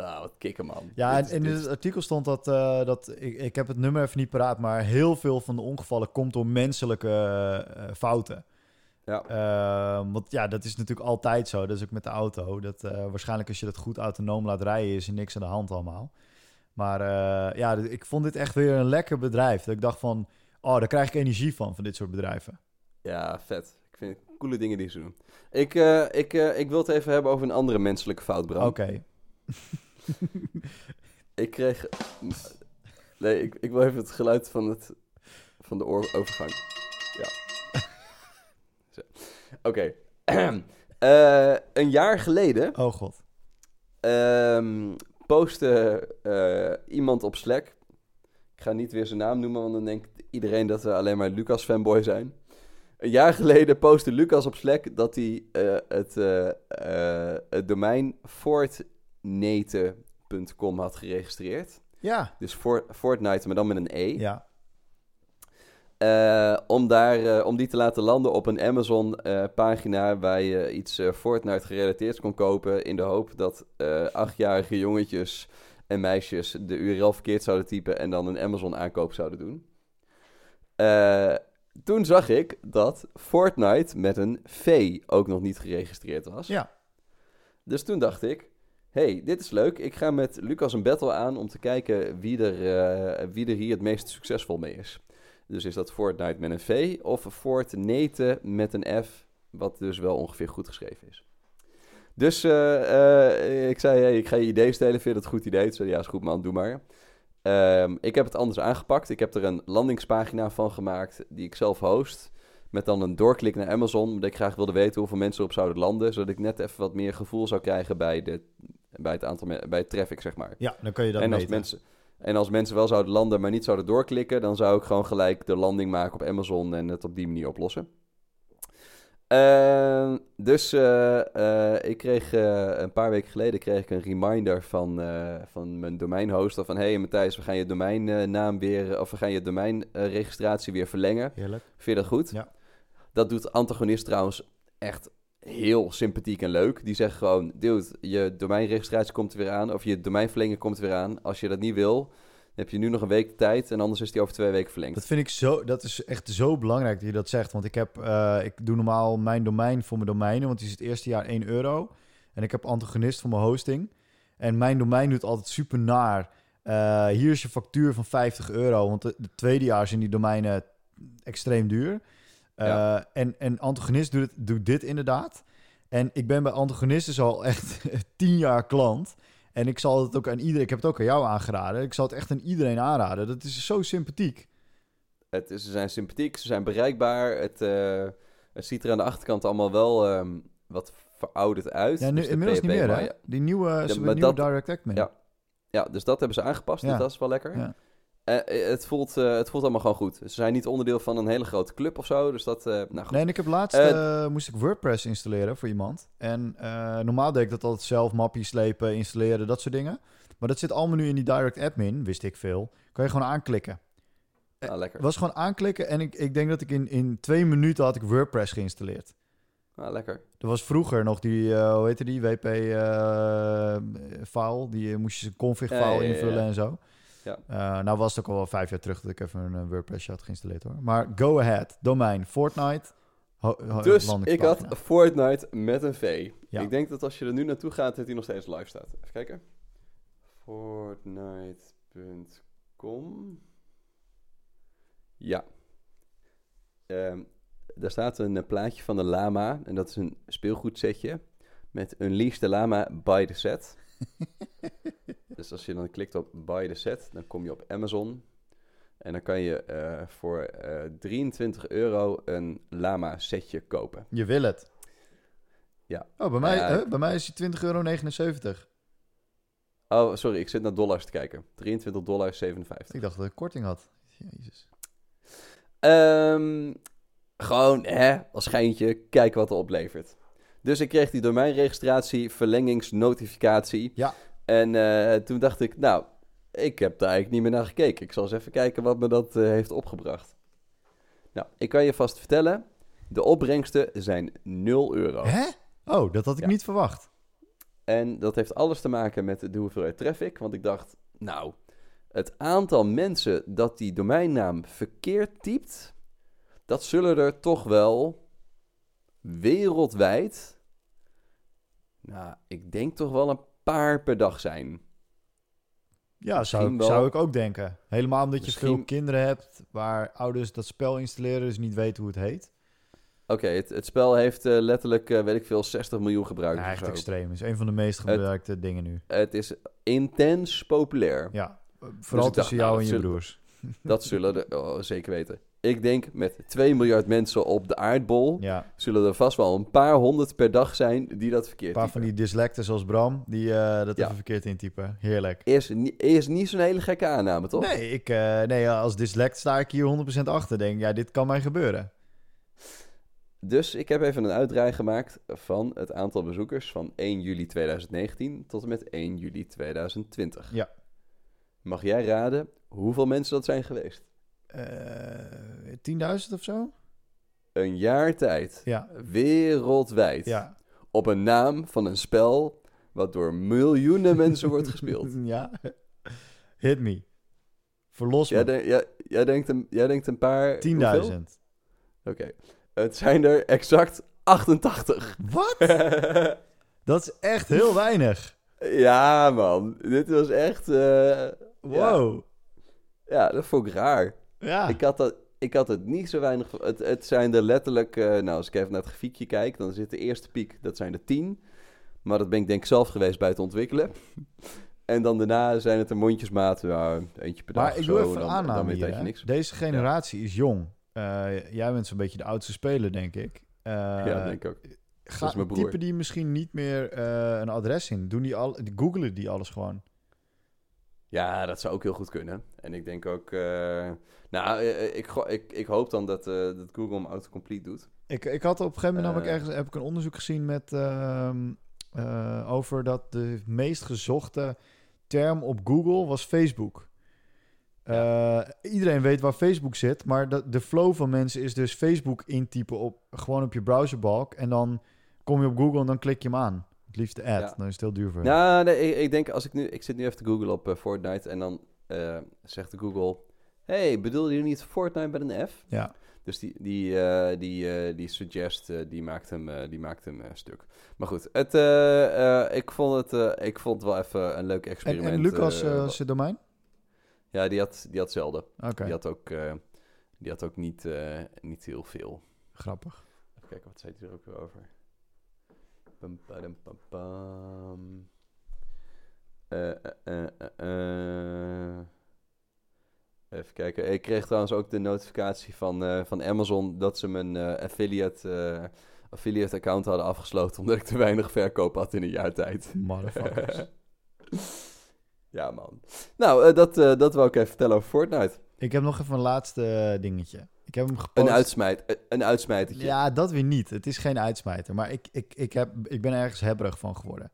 [0.03, 0.91] Ah, wat kicken, man.
[0.95, 3.69] Ja, Dit en is- in dit het artikel stond dat, eh, dat ik, ik heb
[3.69, 7.11] het nummer even niet paraat, maar heel veel van de ongevallen komt door menselijke
[7.77, 8.45] eh, fouten.
[9.05, 9.23] Ja.
[9.29, 11.67] Ehm, want ja, dat is natuurlijk altijd zo.
[11.67, 12.61] Dat is ook met de auto.
[12.61, 15.49] Dat, eh, waarschijnlijk als je dat goed autonoom laat rijden, is er niks aan de
[15.49, 16.13] hand allemaal.
[16.73, 17.01] Maar
[17.57, 19.65] ja, ik vond dit echt weer een lekker bedrijf.
[19.65, 20.29] Dat ik dacht van,
[20.61, 22.61] oh, daar krijg ik energie van, van dit soort bedrijven.
[23.03, 23.77] Ja, vet.
[23.91, 25.15] Ik vind het coole dingen die ze doen.
[25.51, 25.75] Ik,
[26.11, 28.67] ik, ik wil het even hebben over een andere menselijke fout, Bram.
[28.67, 29.03] Oké,
[31.35, 31.87] Ik kreeg...
[33.19, 34.93] Nee, ik, ik wil even het geluid van, het,
[35.61, 36.51] van de oorovergang.
[37.13, 37.29] Ja.
[39.71, 39.93] Oké.
[40.99, 43.23] Eh, een jaar geleden oh god.
[44.01, 44.95] ehm
[45.27, 47.67] postte eh, iemand op Slack...
[48.55, 51.31] Ik ga niet weer zijn naam noemen, want dan denkt iedereen dat we alleen maar
[51.31, 52.35] Lucas-fanboy zijn.
[52.97, 56.15] Een jaar geleden postte Lucas op Slack dat hij eh, het,
[57.51, 58.19] het domein
[59.29, 61.81] fortnite.com had geregistreerd.
[62.01, 64.19] Ja, Dus for, Fortnite, maar dan met een E.
[64.19, 64.47] ja,
[65.99, 70.99] Eh, om, daar, eh, om die te laten landen op een Amazon-pagina waar je iets
[70.99, 72.85] eh, Fortnite gerelateerd kon kopen.
[72.85, 75.49] In de hoop dat eh, achtjarige jongetjes
[75.87, 79.67] en meisjes de URL verkeerd zouden typen en dan een Amazon-aankoop zouden doen.
[80.77, 81.35] Eh,
[81.85, 86.47] toen zag ik dat Fortnite met een V ook nog niet geregistreerd was.
[86.47, 86.71] Ja.
[87.63, 88.51] Dus toen dacht ik,
[88.99, 89.79] hey, dit is leuk.
[89.79, 92.79] Ik ga met Lucas een battle aan om te kijken wie er,
[93.19, 95.01] eh, wie er hier het meest succesvol mee is.
[95.47, 100.17] Dus is dat Fortnite met een V of Fortnite met een F, wat dus wel
[100.17, 101.25] ongeveer goed geschreven is.
[102.15, 105.39] Dus eh, eh, ik zei, hey, ik ga je idee stelen, vind je dat een
[105.39, 105.65] goed idee?
[105.65, 106.81] Toen zei ja, is goed man, doe maar.
[107.43, 109.09] Ehm, ik heb het anders aangepakt.
[109.09, 112.33] Ik heb er een landingspagina van gemaakt die ik zelf host.
[112.71, 115.79] Met dan een doorklik naar Amazon, omdat ik graag wilde weten hoeveel mensen erop zouden
[115.79, 116.13] landen.
[116.13, 118.41] Zodat ik net even wat meer gevoel zou krijgen bij, de,
[118.91, 120.55] bij, het, aantal bij het traffic, zeg maar.
[120.59, 121.55] Ja, dan kun je dat en, als meten.
[121.55, 121.79] mensen,
[122.19, 125.47] en als mensen wel zouden landen, maar niet zouden doorklikken, dan zou ik gewoon gelijk
[125.47, 127.89] de landing maken op Amazon en het op die manier oplossen.
[129.29, 131.35] Ehm, dus eh,
[131.75, 135.01] eh, ik kreeg eh, een paar weken geleden kreeg ik een reminder van,
[135.47, 139.43] van mijn domeinhoster van hey Matthijs, we gaan je domeinnaam weer of we gaan je
[139.43, 141.33] domeinregistratie weer verlengen.
[141.35, 141.63] Heerlijk.
[141.77, 142.31] Vind je dat goed?
[142.31, 142.49] Ja.
[143.19, 144.43] Dat doet Antagonist trouwens
[144.79, 145.11] echt
[145.41, 146.85] heel sympathiek en leuk.
[146.85, 149.73] Die zegt gewoon, dude, je domeinregistratie komt er weer aan.
[149.73, 151.23] Of je domeinverlenging komt er weer aan.
[151.23, 152.11] Als je dat niet wil,
[152.55, 153.71] heb je nu nog een week de tijd.
[153.71, 154.95] En anders is die over twee weken verlengd.
[154.95, 157.53] Dat vind ik zo, dat is echt zo belangrijk dat je dat zegt.
[157.53, 160.75] Want ik heb, eh, ik doe normaal mijn domein voor mijn domeinen, want die is
[160.75, 161.91] het eerste jaar 1 euro.
[162.35, 163.91] En ik heb antagonist voor mijn hosting.
[164.37, 166.31] En mijn domein doet altijd super naar.
[166.63, 170.09] Eh, hier is je factuur van 50 euro, want de, de tweede jaar zijn die
[170.09, 170.65] domeinen
[171.23, 172.01] extreem duur.
[172.59, 173.07] Eh, Ja.
[173.13, 175.43] en, en antagonist doet, het, doet dit inderdaad.
[175.89, 177.85] En ik ben bij antagonist dus al echt
[178.17, 179.15] 10 jaar klant.
[179.53, 181.83] En ik zal het ook aan iedereen, ik heb het ook aan jou aangeraden.
[181.83, 183.27] Ik zal het echt aan iedereen aanraden.
[183.27, 184.49] Dat is zo sympathiek.
[185.31, 187.37] Het ze zijn sympathiek, ze zijn bereikbaar.
[187.37, 188.05] Het, eh,
[188.53, 192.01] het ziet er aan de achterkant allemaal wel ehm, wat verouderd uit.
[192.01, 193.01] Ja, nu, Dus de inmiddels niet meer, hè?
[193.01, 193.13] ja.
[193.25, 195.11] Die nieuwe, ze hebben maar een nieuwe dat- Direct Act Ja.
[195.71, 196.83] Ja, dus dat hebben ze aangepast.
[196.83, 196.89] Ja.
[196.91, 197.75] Dus dat is wel lekker.
[198.29, 200.17] Eh, eh, het, voelt, eh, het voelt allemaal gewoon goed.
[200.17, 202.33] Ze zijn niet onderdeel van een hele grote club of zo.
[202.33, 203.11] Dus dat, nou goed.
[203.11, 203.81] Nee, en ik heb laatst
[204.31, 206.09] moest ik WordPress installeren voor iemand.
[206.17, 206.57] En
[207.05, 210.01] normaal deed ik dat altijd zelf, mapjes slepen, installeren, dat soort dingen.
[210.39, 212.71] Maar dat zit allemaal nu in die Direct Admin, wist ik veel.
[212.93, 213.81] Kan je gewoon aanklikken.
[214.59, 214.97] Ah, lekker.
[214.97, 217.97] Het was gewoon aanklikken en ik, ik denk dat ik in, in twee minuten had
[217.97, 219.15] ik WordPress geïnstalleerd.
[219.75, 220.21] Ah, lekker.
[220.39, 222.59] Er was vroeger nog die, hoe heette die, WP-file.
[224.69, 226.15] die moest je een config-file Ja, ja, ja, ja.
[226.15, 226.79] invullen en zo.
[227.29, 227.39] Ja.
[227.47, 229.69] Eh, nou was het ook al wel vijf jaar terug dat ik even een eh,
[229.69, 230.83] WordPress had geïnstalleerd hoor.
[230.83, 232.93] Maar go ahead, domein, Fortnite.
[233.83, 236.31] Dus ik had Fortnite met een V.
[236.49, 236.61] Ja.
[236.61, 238.89] Ik denk dat als je er nu naartoe gaat, dat hij nog steeds live staat.
[238.95, 239.43] Even kijken.
[240.45, 243.39] Fortnite.com
[245.17, 245.45] Ja.
[246.87, 247.23] Ehm,
[247.75, 249.61] daar staat een eh, plaatje van een lama.
[249.65, 251.21] En dat is een speelgoedsetje.
[251.71, 253.77] Met Unleash the Lama by the set.
[255.39, 258.25] dus als je dan klikt op buy the set, dan kom je op Amazon.
[258.99, 264.07] En dan kan je eh, voor eh 23 euro een lama setje kopen.
[264.11, 264.71] Je wil het.
[265.87, 266.07] Ja.
[266.17, 266.89] Oh, bij mij, hè?
[266.89, 267.83] bij mij is die 20,79 euro.
[269.89, 271.45] Oh, sorry, ik zit naar dollars te kijken.
[271.55, 272.95] 23 dollar 57.
[272.95, 273.91] Ik dacht dat ik korting had.
[274.07, 274.69] Jezus.
[275.79, 276.75] Ehm,
[277.37, 280.17] gewoon, hè, als schijntje, kijken wat het oplevert.
[280.63, 283.93] Dus ik kreeg die domeinregistratie, verlengingsnotificatie.
[283.95, 284.15] Ja.
[284.49, 286.05] En eh, toen dacht ik, nou,
[286.51, 288.05] ik heb daar eigenlijk niet meer naar gekeken.
[288.05, 290.37] Ik zal eens even kijken wat me dat eh, heeft opgebracht.
[291.33, 292.65] Nou, ik kan je vast vertellen,
[293.09, 295.25] de opbrengsten zijn 0 euro.
[295.25, 295.47] Hè?
[295.85, 296.49] Oh, dat had ik Ja.
[296.49, 297.11] niet verwacht.
[297.85, 300.39] En dat heeft alles te maken met de hoeveelheid traffic.
[300.39, 301.53] Want ik dacht, nou,
[302.11, 305.95] het aantal mensen dat die domeinnaam verkeerd typt,
[306.67, 308.29] dat zullen er toch wel
[309.21, 310.59] wereldwijd,
[312.01, 313.41] nou, ik denk toch wel een
[313.73, 314.81] paar per dag zijn.
[316.19, 316.87] Ja, zou, wel.
[316.87, 317.77] zou ik ook denken.
[317.89, 322.13] Helemaal omdat je veel kinderen hebt waar ouders dat spel installeren, dus niet weten hoe
[322.13, 322.53] het heet.
[323.27, 326.67] Oké, het, het spel heeft eh, letterlijk, eh, weet ik veel, 60 miljoen gebruikers.
[326.67, 327.31] Ja, echt extreem.
[327.31, 329.01] Het is een van de meest gebruikte dingen nu.
[329.07, 331.29] Het is intens populair.
[331.33, 331.61] Ja,
[332.01, 333.41] vooral ik dacht, tussen jou en je zullen- broers.
[333.83, 335.41] Dat zullen oh, zeker weten.
[335.61, 339.71] Ik denk met 2 miljard mensen op de aardbol, Ja, zullen er vast wel een
[339.71, 343.25] paar honderd per dag zijn die dat verkeerd een paar van die dyslecten zoals Bram,
[343.27, 344.03] die eh, dat Ja.
[344.05, 344.97] even verkeerd intypen.
[345.01, 345.41] Heerlijk.
[345.45, 347.67] Is, ni- is niet zo'n hele gekke aanname, toch?
[347.67, 350.59] Nee, ik, eh, nee, als dyslect sta ik hier 100% achter.
[350.59, 351.93] Denk, ja, dit kan mij gebeuren.
[353.41, 358.45] Dus ik heb even een uitdraai gemaakt van het aantal bezoekers van 1 juli 2019
[358.47, 360.51] tot en met 1 juli 2020.
[360.53, 360.69] Ja.
[361.63, 364.05] Mag jij raden hoeveel mensen dat zijn geweest?
[364.49, 366.73] Eh 10.000 of zo?
[367.53, 368.61] Een jaar tijd.
[368.65, 368.89] Ja.
[369.11, 370.25] Wereldwijd.
[370.25, 370.57] Ja.
[370.91, 372.61] Op een naam van een spel
[372.93, 375.09] wat door miljoenen mensen wordt gespeeld.
[375.25, 375.51] ja.
[376.59, 377.03] Hit me.
[377.91, 378.45] Verlos Jij, me.
[378.45, 380.55] de- jij, jij, denkt een, jij denkt een paar...
[380.57, 380.61] 10.000.
[380.71, 381.23] hoeveel?
[382.05, 382.31] Oké.
[382.75, 385.17] Het zijn er exact 88.
[385.31, 385.57] Wat?
[386.85, 388.37] Dat is echt heel weinig.
[388.61, 389.77] ja, man.
[389.83, 390.69] Dit was echt...
[390.69, 391.29] eh,
[391.61, 392.23] Wow.
[393.07, 394.15] Ja, dat vond ik raar.
[394.39, 394.69] Ja.
[394.69, 396.51] Ik, had dat, ik had het niet zo weinig...
[396.51, 397.97] Het, het zijn er letterlijk...
[397.97, 399.57] eh, nou, als ik even naar het grafiekje kijk...
[399.57, 401.41] dan zit de eerste piek, dat zijn er 10.
[402.03, 403.91] Maar dat ben ik denk ik zelf geweest bij het ontwikkelen.
[404.85, 406.61] En dan daarna zijn het er mondjesmaat.
[406.61, 408.87] Ja, eentje per dag Maar ik doe even dan, dan aanname weet hier.
[408.87, 409.03] je hè.
[409.03, 409.23] niks.
[409.23, 410.69] Deze generatie is jong.
[410.93, 413.43] Eh, jij bent zo'n beetje de oudste speler, denk ik.
[413.63, 414.59] Eh, ja, denk ik ook.
[415.05, 415.65] ga, is mijn broer.
[415.65, 418.09] typen die misschien niet meer een adres in?
[418.09, 419.83] Doen die al, googelen die alles gewoon?
[421.09, 422.43] Ja, dat zou ook heel goed kunnen.
[422.57, 423.33] En ik denk ook...
[423.33, 423.91] eh,
[424.31, 427.89] nou, eh, ik, go- ik, ik hoop dan dat, eh, dat Google hem autocomplete doet.
[428.07, 429.33] Ik, ik had op een gegeven moment namelijk Eh.
[429.39, 431.53] ergens heb ik een onderzoek gezien met ehm,
[431.93, 434.57] eh, over dat de meest gezochte
[435.07, 436.87] term op Google was Facebook.
[437.83, 442.23] Eh, iedereen weet waar Facebook zit, maar de, de flow van mensen is dus Facebook
[442.27, 444.83] intypen op gewoon op je browserbalk en dan
[445.25, 446.67] kom je op Google en dan klik je hem aan.
[446.89, 447.55] Het liefst de ad, Ja.
[447.57, 448.23] dan is het heel duur voor.
[448.23, 449.65] Nou, nee, ik, ik denk als ik nu...
[449.65, 453.17] Ik zit nu even te googlen op eh, Fortnite en dan eh, zegt de Google...
[453.65, 455.65] hey, bedoelde je niet Fortnite met een F?
[455.67, 455.95] Ja.
[456.23, 460.65] Dus die, die, eh, die, die suggest, die maakt hem, die maakt hem stuk.
[460.97, 461.55] Maar goed, het,
[462.55, 465.13] ik, vond het, ik vond het wel even een leuk En, experiment.
[465.13, 466.39] en Lucas eh, eh, zijn domein?
[467.31, 468.45] ja, die had, die had zelden.
[468.61, 469.29] Oké, Die had ook,
[470.19, 470.89] die had ook niet,
[471.41, 472.23] niet heel veel.
[472.53, 473.07] grappig.
[473.37, 474.61] Even kijken, wat zei hij er ook weer over?
[475.99, 476.19] Pam,
[476.63, 478.09] pam, pam.
[483.31, 483.93] Even kijken.
[483.93, 488.31] Ik kreeg trouwens ook de notificatie van, eh, van Amazon dat ze mijn eh, affiliate,
[488.31, 488.65] eh,
[489.11, 492.73] affiliate account hadden afgesloten omdat ik te weinig verkoop had in een jaar tijd.
[492.75, 493.65] Motherfuckers.
[495.39, 495.81] ja, man.
[496.17, 498.39] Nou, dat, dat wou ik even vertellen over Fortnite.
[498.57, 500.49] ik heb nog even een laatste dingetje.
[500.69, 501.27] Ik heb hem gepost.
[501.27, 502.87] Een, uitsmijt, een uitsmijtertje.
[502.87, 503.71] Ja, dat weer niet.
[503.71, 504.75] Het is geen uitsmijter.
[504.75, 507.33] Maar ik, ik, ik, heb, ik ben ergens hebberig van geworden.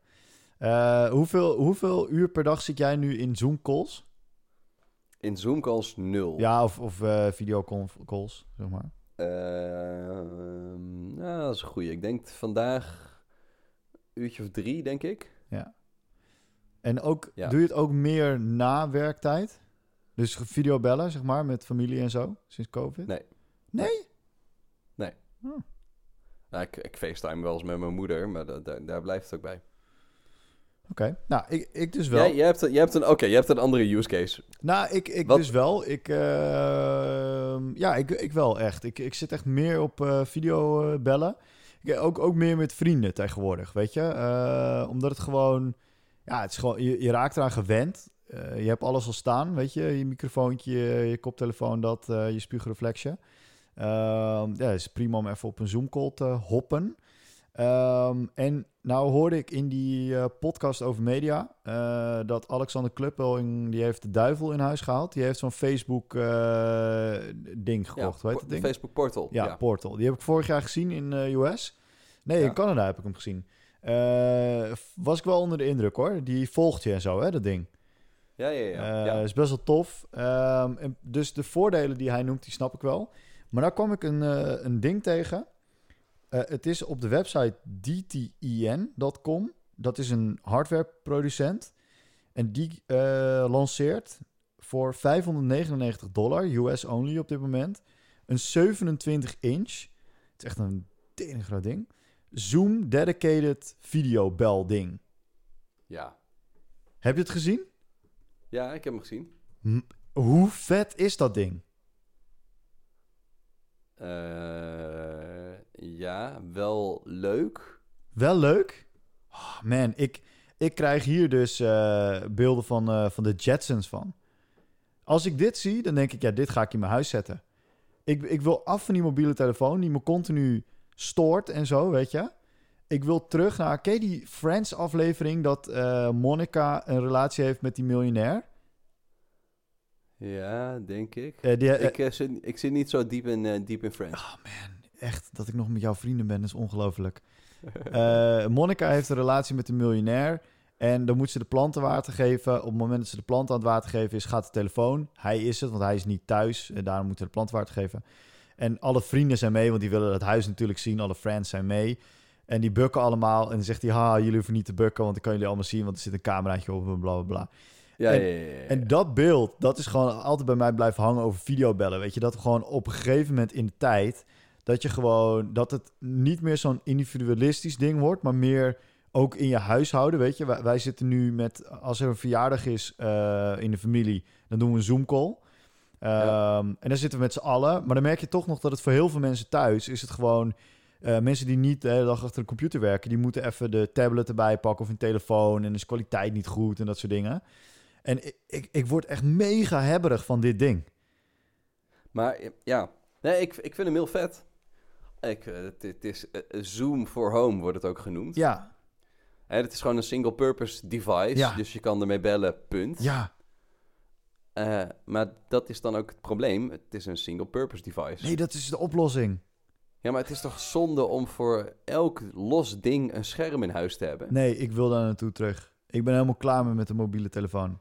[0.57, 4.07] Eh, hoeveel, hoeveel uur per dag zit jij nu in Zoom calls?
[5.19, 6.39] In Zoom calls nul.
[6.39, 8.91] Ja, of, of eh videocalls, calls, zeg maar.
[9.15, 11.91] Ehm, nou, dat is een goeie.
[11.91, 13.13] Ik denk vandaag
[14.13, 15.33] een uurtje of drie, denk ik.
[16.81, 17.49] En ook, Ja.
[17.49, 19.61] doe je het ook meer na werktijd?
[20.15, 23.07] Dus videobellen, zeg maar, met familie en zo, sinds COVID?
[23.07, 23.21] Nee.
[24.95, 25.13] Nee?
[26.49, 29.33] Nou, ik, ik facetime wel eens met mijn moeder, maar da- da- daar blijft het
[29.35, 29.61] ook bij.
[30.89, 31.17] Oké.
[31.27, 32.25] Nou, ik, ik dus wel.
[32.25, 34.43] Jij, jij hebt, een- jij hebt een, oké, jij hebt een andere use case.
[34.61, 35.87] Nou, ik, ik Wat- dus wel.
[35.87, 38.83] Ik, ehm, ja, ik, ik wel echt.
[38.83, 41.35] Ik, ik zit echt meer op eh video eh, bellen.
[41.83, 44.01] Ik, ook, ook meer met vrienden tegenwoordig, weet je.
[44.01, 45.75] Eh, omdat het gewoon...
[46.25, 46.83] Ja, het is gewoon...
[46.83, 48.09] Je, je raakt eraan gewend.
[48.27, 49.83] Eh, je hebt alles al staan, weet je.
[49.83, 53.17] Je microfoontje, je, koptelefoon, dat, eh, je spuugreflexje.
[53.75, 56.95] Ehm ja, het is prima om even op een Zoom-call te hoppen.
[57.51, 61.55] Ehm, en nou hoorde ik in die eh, podcast over media
[62.25, 63.35] dat Alexander Kluppel,
[63.69, 65.13] die heeft de duivel in huis gehaald.
[65.13, 66.13] Die heeft zo'n Facebook
[67.57, 68.63] ding gekocht, ja, weet het ding?
[68.63, 69.27] Facebook Portal.
[69.31, 69.55] ja, Ja.
[69.55, 69.95] Portal.
[69.95, 71.79] Die heb ik vorig jaar gezien in eh US.
[72.23, 72.45] Nee, Ja.
[72.45, 73.45] in Canada heb ik hem gezien.
[74.95, 76.23] Was ik wel onder de indruk hoor.
[76.23, 77.65] Die volgt je en zo, hè, dat ding.
[78.35, 78.99] Ja, ja, ja.
[78.99, 79.21] Eh, ja.
[79.21, 80.05] Is best wel tof.
[80.11, 83.11] Ehm, en dus de voordelen die hij noemt, die snap ik wel.
[83.49, 85.47] Maar daar kwam ik een, eh, een ding tegen.
[86.29, 89.53] Eh, het is op de website dtin.com.
[89.75, 91.73] Dat is een hardwareproducent.
[92.33, 92.83] En die
[93.47, 94.19] lanceert
[94.57, 97.81] voor 599 dollar, US only op dit moment,
[98.25, 99.71] een 27 inch.
[100.31, 101.89] Het is echt een tering groot ding.
[102.31, 104.99] Zoom dedicated videobel ding.
[105.87, 106.17] ja.
[106.99, 107.61] Heb je het gezien?
[108.55, 109.31] Ja, ik heb hem gezien.
[110.13, 111.61] Hoe vet is dat ding?
[113.95, 117.79] Eh, ja, wel leuk.
[118.13, 118.87] Wel leuk.
[119.31, 120.21] Oh, man, ik,
[120.57, 124.15] ik krijg hier dus eh, beelden van, eh, van de Jetsons van.
[125.03, 127.43] Als ik dit zie, dan denk ik, ja, dit ga ik in mijn huis zetten.
[128.03, 132.11] Ik, ik wil af van die mobiele telefoon die me continu stoort en zo, weet
[132.11, 132.31] je.
[132.87, 137.75] Ik wil terug naar, ken je die Friends-aflevering dat eh, Monica een relatie heeft met
[137.75, 138.45] die miljonair?
[140.17, 141.35] Ja, denk ik.
[141.41, 144.21] Eh, die, eh, ik, zit, ik zit niet zo diep in, diep in Friends.
[144.21, 147.21] Oh man, echt dat ik nog met jouw vrienden ben, is ongelooflijk.
[148.49, 150.41] Monica heeft een relatie met een miljonair.
[150.77, 152.57] En dan moet ze de planten water geven.
[152.57, 155.09] Op het moment dat ze de planten aan het water geven is, gaat de telefoon.
[155.13, 156.71] Hij is het, want hij is niet thuis.
[156.71, 158.03] En daarom moet ze de planten water geven.
[158.55, 160.99] En alle vrienden zijn mee, want die willen het huis natuurlijk zien.
[160.99, 161.99] Alle friends zijn mee.
[162.45, 163.43] En die bukken allemaal.
[163.43, 165.65] En dan zegt hij, ha, jullie hoeven niet te bukken, want ik kan jullie allemaal
[165.65, 167.49] zien, want er zit een cameraatje op en bla bla bla.
[167.97, 168.67] Ja, En- ja, ja.
[168.67, 171.99] En dat beeld, dat is gewoon altijd bij mij blijven hangen over videobellen.
[171.99, 174.25] Weet je, dat gewoon op een gegeven moment in de tijd,
[174.63, 178.77] dat je gewoon, dat het niet meer zo'n individualistisch ding wordt, maar meer
[179.11, 180.19] ook in je huishouden.
[180.19, 183.77] Weet je, wij, wij zitten nu met, als er een verjaardag is eh, in de
[183.77, 185.35] familie, dan doen we een Zoom-call.
[185.99, 187.83] Ehm, En dan zitten we met z'n allen.
[187.85, 190.09] Maar dan merk je toch nog dat het voor heel veel mensen thuis is het
[190.09, 190.53] gewoon.
[191.05, 193.91] Eh, mensen die niet de hele dag achter de computer werken, die moeten even de
[193.93, 195.63] tablet erbij pakken of een telefoon.
[195.63, 197.43] En is kwaliteit niet goed en dat soort dingen.
[198.01, 200.83] En ik, ik, ik word echt mega hebberig van dit ding.
[202.11, 202.89] Maar ja,
[203.21, 204.45] nee, ik, ik vind hem heel vet.
[205.19, 208.35] Ik, eh, het, het is eh, Zoom for Home wordt het ook genoemd.
[208.35, 208.73] Ja,
[209.45, 211.55] Hè, het is gewoon een single-purpose device, Ja.
[211.55, 213.03] dus je kan ermee bellen, punt.
[213.03, 213.33] ja.
[214.53, 216.69] Eh, maar dat is dan ook het probleem.
[216.69, 218.25] Het is een single-purpose device.
[218.25, 219.39] Nee, dat is de oplossing.
[220.05, 223.97] Ja, maar het is toch zonde om voor elk los ding een scherm in huis
[223.97, 224.27] te hebben?
[224.33, 225.73] Nee, ik wil daar naartoe terug.
[225.89, 227.79] Ik ben helemaal klaar met, met de mobiele telefoon.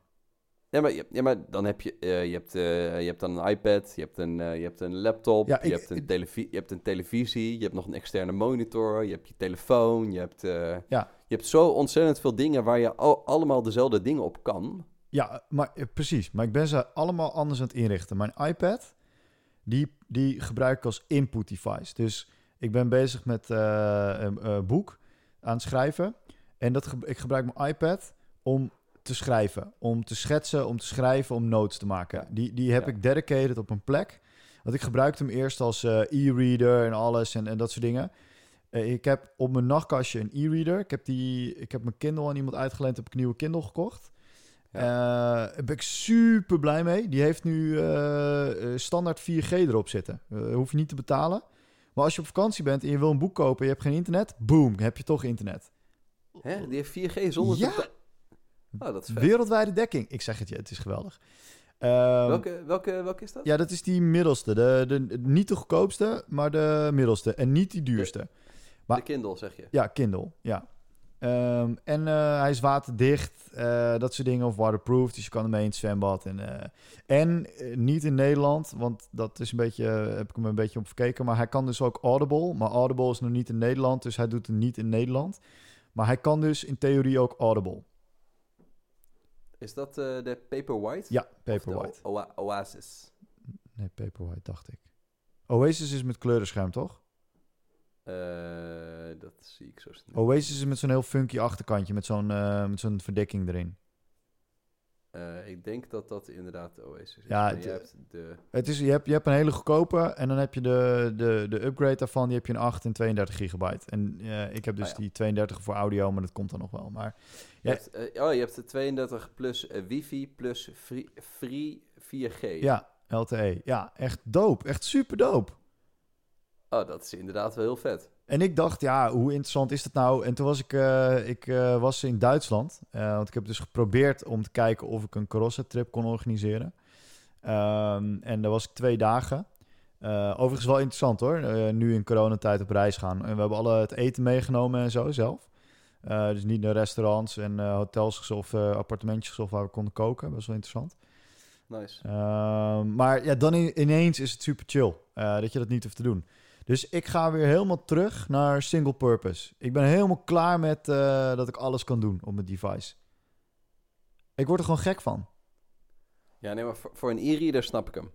[0.71, 3.49] Ja, maar, ja, maar dan heb je, eh, je, hebt, eh, je hebt dan een
[3.49, 6.49] iPad, je hebt een, eh, je hebt een laptop, Ja, je, hebt een ik- televi-
[6.51, 10.19] je hebt een televisie, je hebt nog een externe monitor, je hebt je telefoon, je
[10.19, 10.41] hebt,
[10.89, 11.11] Ja.
[11.27, 14.85] je hebt zo ontzettend veel dingen waar je al, allemaal dezelfde dingen op kan.
[15.09, 16.31] Ja, maar precies.
[16.31, 18.17] Maar ik ben ze allemaal anders aan het inrichten.
[18.17, 18.95] Mijn iPad,
[19.65, 21.95] die, die gebruik ik als input device.
[21.95, 24.99] Dus ik ben bezig met eh, een eh, boek
[25.41, 26.15] aan het schrijven.
[26.59, 28.71] En dat ge- ik gebruik mijn iPad om
[29.03, 29.73] te schrijven.
[29.79, 32.27] Om te schetsen, om te schrijven, om notes te maken.
[32.31, 32.89] Die, die heb Ja.
[32.93, 34.21] ik dedicated op een plek.
[34.63, 38.11] Want ik gebruikte hem eerst als eh, e-reader en alles en, en dat soort dingen.
[38.71, 40.79] Ik heb op mijn nachtkastje een e-reader.
[40.79, 43.63] Ik heb, die, ik heb mijn Kindle aan iemand uitgeleend, heb ik een nieuwe Kindle
[43.63, 44.11] gekocht.
[44.75, 47.09] Eh, Daar ben ik super blij mee.
[47.09, 50.21] Die heeft nu eh, eh, standaard 4G erop zitten.
[50.31, 51.43] Eh, hoef je niet te betalen.
[51.93, 53.83] Maar als je op vakantie bent en je wil een boek kopen en je hebt
[53.83, 55.71] geen internet, boom, heb je toch internet.
[56.41, 56.67] Hè?
[56.69, 57.71] Die heeft 4G zonder Ja.
[57.71, 57.91] te
[58.79, 59.15] Oh, dat is.
[59.15, 60.09] Wereldwijde dekking.
[60.09, 61.21] Ik zeg het je, het is geweldig.
[61.79, 61.93] Ehm,
[62.29, 63.45] Welke, welke, welke is dat?
[63.45, 64.55] Ja, dat is die middelste.
[64.55, 67.35] De, de, niet de goedkoopste, maar de middelste.
[67.35, 68.29] En niet die duurste.
[68.87, 69.67] maar- De Kindle, zeg je.
[69.71, 70.67] Ja, Kindle, ja.
[71.25, 75.13] Ehm, en eh, hij is waterdicht, eh, dat soort dingen, of waterproof.
[75.13, 76.27] Dus je kan ermee in het zwembad.
[76.27, 76.69] En, eh,
[77.07, 77.47] en
[77.85, 81.25] niet in Nederland, want dat is een beetje, heb ik hem een beetje op gekeken.
[81.25, 82.55] Maar hij kan dus ook Audible.
[82.55, 85.41] Maar Audible is nog niet in Nederland, dus hij doet het niet in Nederland.
[85.93, 87.83] Maar hij kan dus in theorie ook Audible.
[89.59, 91.13] Is dat de Paperwhite?
[91.13, 92.01] Ja, Paperwhite.
[92.35, 93.13] Oasis?
[93.73, 94.79] Nee, Paperwhite, dacht ik.
[95.47, 97.03] Oasis is met kleurenscherm, toch?
[98.05, 100.23] Eh, dat zie ik zo snel.
[100.25, 103.77] Oasis is met zo'n heel funky achterkantje, met zo'n eh, met zo'n verdekking erin.
[105.11, 107.25] Eh, ik denk dat dat inderdaad de Oasis is.
[107.29, 108.35] Ja, het- je hebt de...
[108.51, 111.47] Het is, je, hebt, je hebt een hele goedkope en dan heb je de, de,
[111.49, 112.27] de upgrade daarvan.
[112.27, 113.87] Die heb je een 8 en 32 gigabyte.
[113.91, 114.21] En
[114.53, 114.99] ik heb dus Ah, ja.
[114.99, 116.91] die 32 voor audio, maar dat komt dan nog wel.
[116.91, 117.15] Maar
[117.63, 117.71] Je Ja.
[117.71, 122.61] hebt, oh, je hebt de 32 plus wifi plus free, free 4G.
[122.61, 123.61] ja, LTE.
[123.65, 124.69] Ja, echt dope.
[124.69, 125.53] Echt super dope.
[126.81, 128.09] Oh, dat is inderdaad wel heel vet.
[128.25, 130.25] En ik dacht, ja, hoe interessant is dat nou?
[130.25, 132.81] En toen was ik, eh, ik eh, was in Duitsland.
[132.91, 136.75] eh, want ik heb dus geprobeerd om te kijken of ik een Corsa-trip kon organiseren.
[137.41, 139.47] Ehm, en daar was ik twee dagen.
[140.37, 141.41] Overigens wel interessant hoor,
[141.75, 143.25] nu in coronatijd op reis gaan.
[143.25, 145.49] En we hebben alle het eten meegenomen en zo zelf.
[146.09, 150.35] Dus niet naar restaurants en hotels of appartementjes of waar we konden koken.
[150.35, 150.97] Best wel interessant.
[151.67, 152.09] Nice.
[152.09, 155.97] Ehm, maar ja, dan in- ineens is het super chill dat je dat niet hoeft
[155.97, 156.25] te doen.
[156.65, 159.55] Dus ik ga weer helemaal terug naar single purpose.
[159.59, 162.95] Ik ben helemaal klaar met eh, dat ik alles kan doen op mijn device.
[164.35, 165.27] Ik word er gewoon gek van.
[166.39, 168.11] Ja, nee, maar voor, voor een e-reader snap ik hem.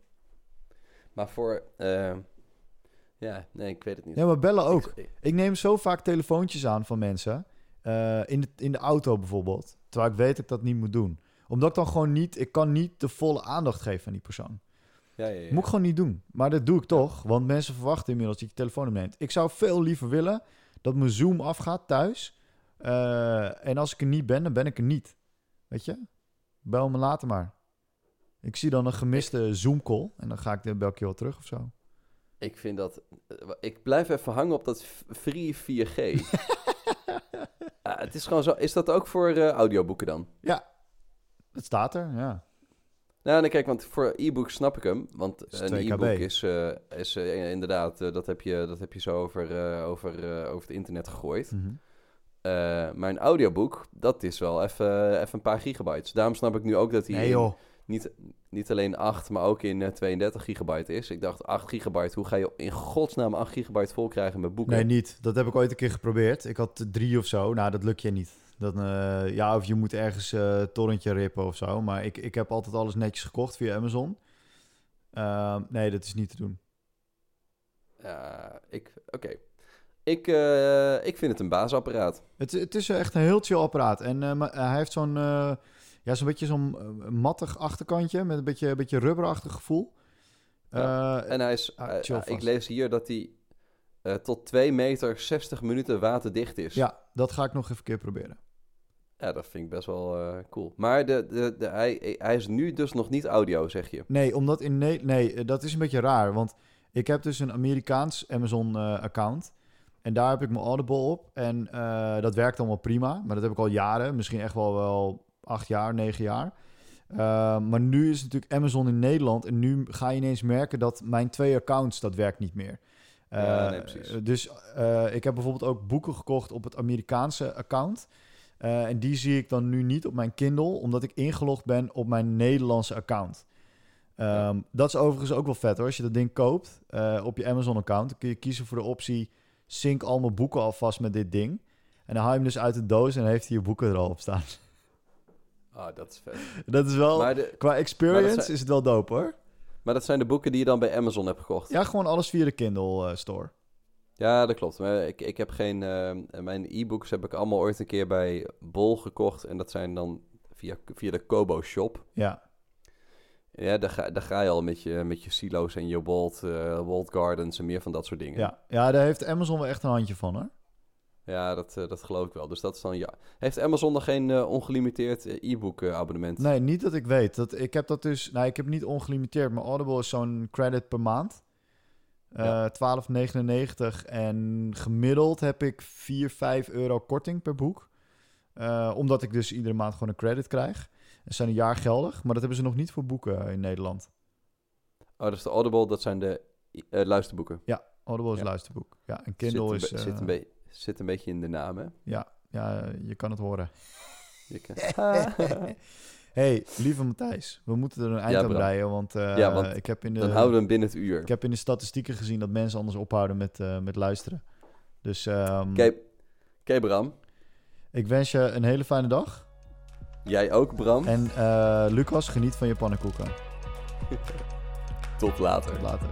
[1.14, 1.64] Maar voor...
[1.78, 2.16] eh,
[3.18, 4.16] ja, nee, ik weet het niet.
[4.16, 4.92] Ja, maar bellen ook.
[4.96, 7.46] Ik- Ik neem zo vaak telefoontjes aan van mensen.
[7.82, 9.78] eh, in, de, in de auto bijvoorbeeld.
[9.90, 11.20] Terwijl ik weet dat ik dat niet moet doen.
[11.48, 12.40] Omdat ik dan gewoon niet...
[12.40, 14.60] Ik kan niet de volle aandacht geven aan die persoon.
[15.20, 15.54] Ja, ja, ja.
[15.54, 16.24] Moet ik gewoon niet doen.
[16.32, 17.24] Maar dat doe ik toch.
[17.24, 19.16] Want mensen verwachten inmiddels dat je telefoon opneemt.
[19.18, 20.42] Ik zou veel liever willen
[20.82, 22.40] dat mijn Zoom afgaat thuis.
[22.78, 25.18] Eh, en als ik er niet ben, dan ben ik er niet.
[25.68, 26.00] Weet je?
[26.62, 27.54] Bel me later maar.
[28.42, 30.12] Ik zie dan een gemiste Zoom-call.
[30.18, 31.72] En dan ga ik de bel wel terug of zo.
[32.38, 33.02] Ik vind dat...
[33.28, 35.98] eh, Ik blijf even hangen op dat free 4G.
[37.82, 38.52] Ah, het is gewoon zo...
[38.52, 40.28] Is dat ook voor eh, audioboeken dan?
[41.52, 42.44] Het staat er, ja.
[43.24, 45.08] Nou, nee, kijk, want voor e-book snap ik hem.
[45.16, 45.92] Want Is een 2 KB.
[45.92, 49.84] e-book is, eh, is eh, inderdaad, eh, dat, heb je, dat heb je zo over,
[49.84, 51.52] over, over het internet gegooid.
[51.52, 51.70] Mhm.
[52.42, 52.52] Eh,
[52.92, 56.12] maar een audioboek, dat is wel even even een paar gigabytes.
[56.12, 57.36] Daarom snap ik nu ook dat hij Nee
[57.90, 58.12] niet,
[58.50, 61.10] niet alleen 8, maar ook in eh, 32 gigabyte is.
[61.10, 64.76] Ik dacht 8 gigabyte, hoe ga je in godsnaam 8 gigabyte vol krijgen met boeken?
[64.76, 65.18] Nee, niet.
[65.22, 66.46] Dat heb ik ooit een keer geprobeerd.
[66.46, 67.54] Ik had drie of zo.
[67.54, 68.38] Nou, dat lukt je niet.
[68.60, 71.82] Dan, eh, ja, of je moet ergens eh torrentje rippen of zo.
[71.82, 74.18] Maar ik, ik heb altijd alles netjes gekocht via Amazon.
[75.14, 76.60] Ehm, nee, dat is niet te doen.
[78.04, 79.36] Ja, ik, oké.
[80.04, 82.24] Ik, eh, ik vind het een baasapparaat.
[82.38, 84.02] Het, het is echt een heel chill apparaat.
[84.02, 85.52] En eh, maar, hij heeft zo'n eh,
[86.04, 89.94] ja, zo'n beetje zo'n eh, mattig achterkantje met een beetje, een beetje rubberachtig gevoel.
[90.72, 93.30] Ja, Eh, En hij is, ah, eh, ik lees hier dat hij
[94.02, 96.74] eh, tot 2 meter 60 minuten waterdicht is.
[96.74, 98.38] ja, dat ga ik nog even een keer proberen.
[99.20, 100.74] Ja, dat vind ik best wel eh, cool.
[100.76, 104.04] Maar de, de, de, hij, hij is nu dus nog niet audio, zeg je.
[104.08, 106.34] Nee, omdat in Ne- nee, eh, dat is een beetje raar.
[106.34, 106.54] Want
[106.92, 109.52] ik heb dus een Amerikaans Amazon-account.
[110.02, 111.30] en daar heb ik mijn Audible op.
[111.34, 113.22] En eh, dat werkt allemaal prima.
[113.26, 114.16] Maar dat heb ik al jaren.
[114.16, 116.54] Misschien echt wel, wel acht jaar, negen jaar.
[117.08, 117.18] Eh,
[117.60, 119.46] maar nu is natuurlijk Amazon in Nederland.
[119.46, 122.80] En nu ga je ineens merken dat mijn twee accounts, dat werkt niet meer.
[123.30, 124.24] Eh, Ja, nee.
[124.24, 128.08] Dus eh, ik heb bijvoorbeeld ook boeken gekocht op het Amerikaanse account.
[128.60, 131.90] Eh, en die zie ik dan nu niet op mijn Kindle, omdat ik ingelogd ben
[131.94, 133.46] op mijn Nederlandse account.
[134.16, 135.86] Ehm, Dat is overigens ook wel vet hoor.
[135.86, 138.84] Als je dat ding koopt eh, op je Amazon-account, dan kun je kiezen voor de
[138.84, 139.30] optie:
[139.66, 141.62] sync al mijn boeken alvast met dit ding.
[142.06, 143.96] En dan haal je hem dus uit de doos en heeft hij je boeken er
[143.98, 144.42] al op staan.
[145.74, 146.38] Ah, dat is vet.
[146.66, 149.36] dat is wel, de, qua experience zijn- is het wel dope hoor.
[149.82, 151.70] maar dat zijn de boeken die je dan bij Amazon hebt gekocht.
[151.70, 153.50] Ja, gewoon alles via de Kindle eh, store.
[154.20, 154.80] Ja, dat klopt.
[154.80, 155.84] Maar ik, ik heb geen...
[155.84, 159.44] eh, mijn e-books heb ik allemaal ooit een keer bij Bol gekocht.
[159.44, 160.22] En dat zijn dan
[160.54, 162.04] via, via de Kobo Shop.
[162.14, 162.42] Ja,
[163.52, 166.40] Ja, daar ga, daar ga je al met je, met je silo's en je Walt,
[166.86, 168.40] Walt Gardens en meer van dat soort dingen.
[168.40, 168.60] ja.
[168.68, 170.50] ja, daar heeft Amazon wel echt een handje van hoor.
[171.26, 172.48] Ja, dat, eh, dat geloof ik wel.
[172.48, 173.14] Dus dat is dan ja.
[173.40, 176.38] Heeft Amazon nog geen ongelimiteerd e-book abonnement?
[176.38, 177.36] Nee, niet dat ik weet.
[177.36, 178.32] Dat, ik heb dat dus...
[178.32, 181.44] Nou, ik heb niet ongelimiteerd, maar Audible is zo'n credit per maand.
[182.32, 182.70] Eh Ja.
[182.70, 187.90] 12,99 en gemiddeld heb ik 4, 5 euro korting per boek.
[188.54, 190.90] Eh, omdat ik dus iedere maand gewoon een credit krijg.
[191.24, 194.10] En zijn een jaar geldig, maar dat hebben ze nog niet voor boeken in Nederland.
[195.18, 196.42] Oh, dus de Audible, dat zijn de
[196.90, 197.62] eh, luisterboeken.
[198.04, 198.44] Audible is Ja.
[198.46, 198.98] luisterboek.
[199.06, 199.92] Ja, en Kindle zit, is...
[199.92, 201.86] eh, zit, een zit een beetje in de naam, hè?
[202.04, 203.70] ja, ja, je kan het horen.
[204.48, 204.76] Je kan-
[206.40, 209.76] hey, lieve Matthijs, we moeten er een eind Ja, aan breien, want, eh, Ja, want
[209.76, 211.22] ik, heb in de, dan houden we hem binnen het uur.
[211.22, 214.44] ik heb in de statistieken gezien dat mensen anders ophouden met, eh, met luisteren.
[215.02, 215.94] Dus Oké,
[216.62, 217.14] Oké, Bram.
[217.92, 219.48] ik wens je een hele fijne dag.
[220.24, 221.08] Jij ook, Bram.
[221.08, 223.26] En eh, Lucas, geniet van je pannenkoeken.
[225.18, 225.72] Tot later.
[225.72, 226.08] Tot later.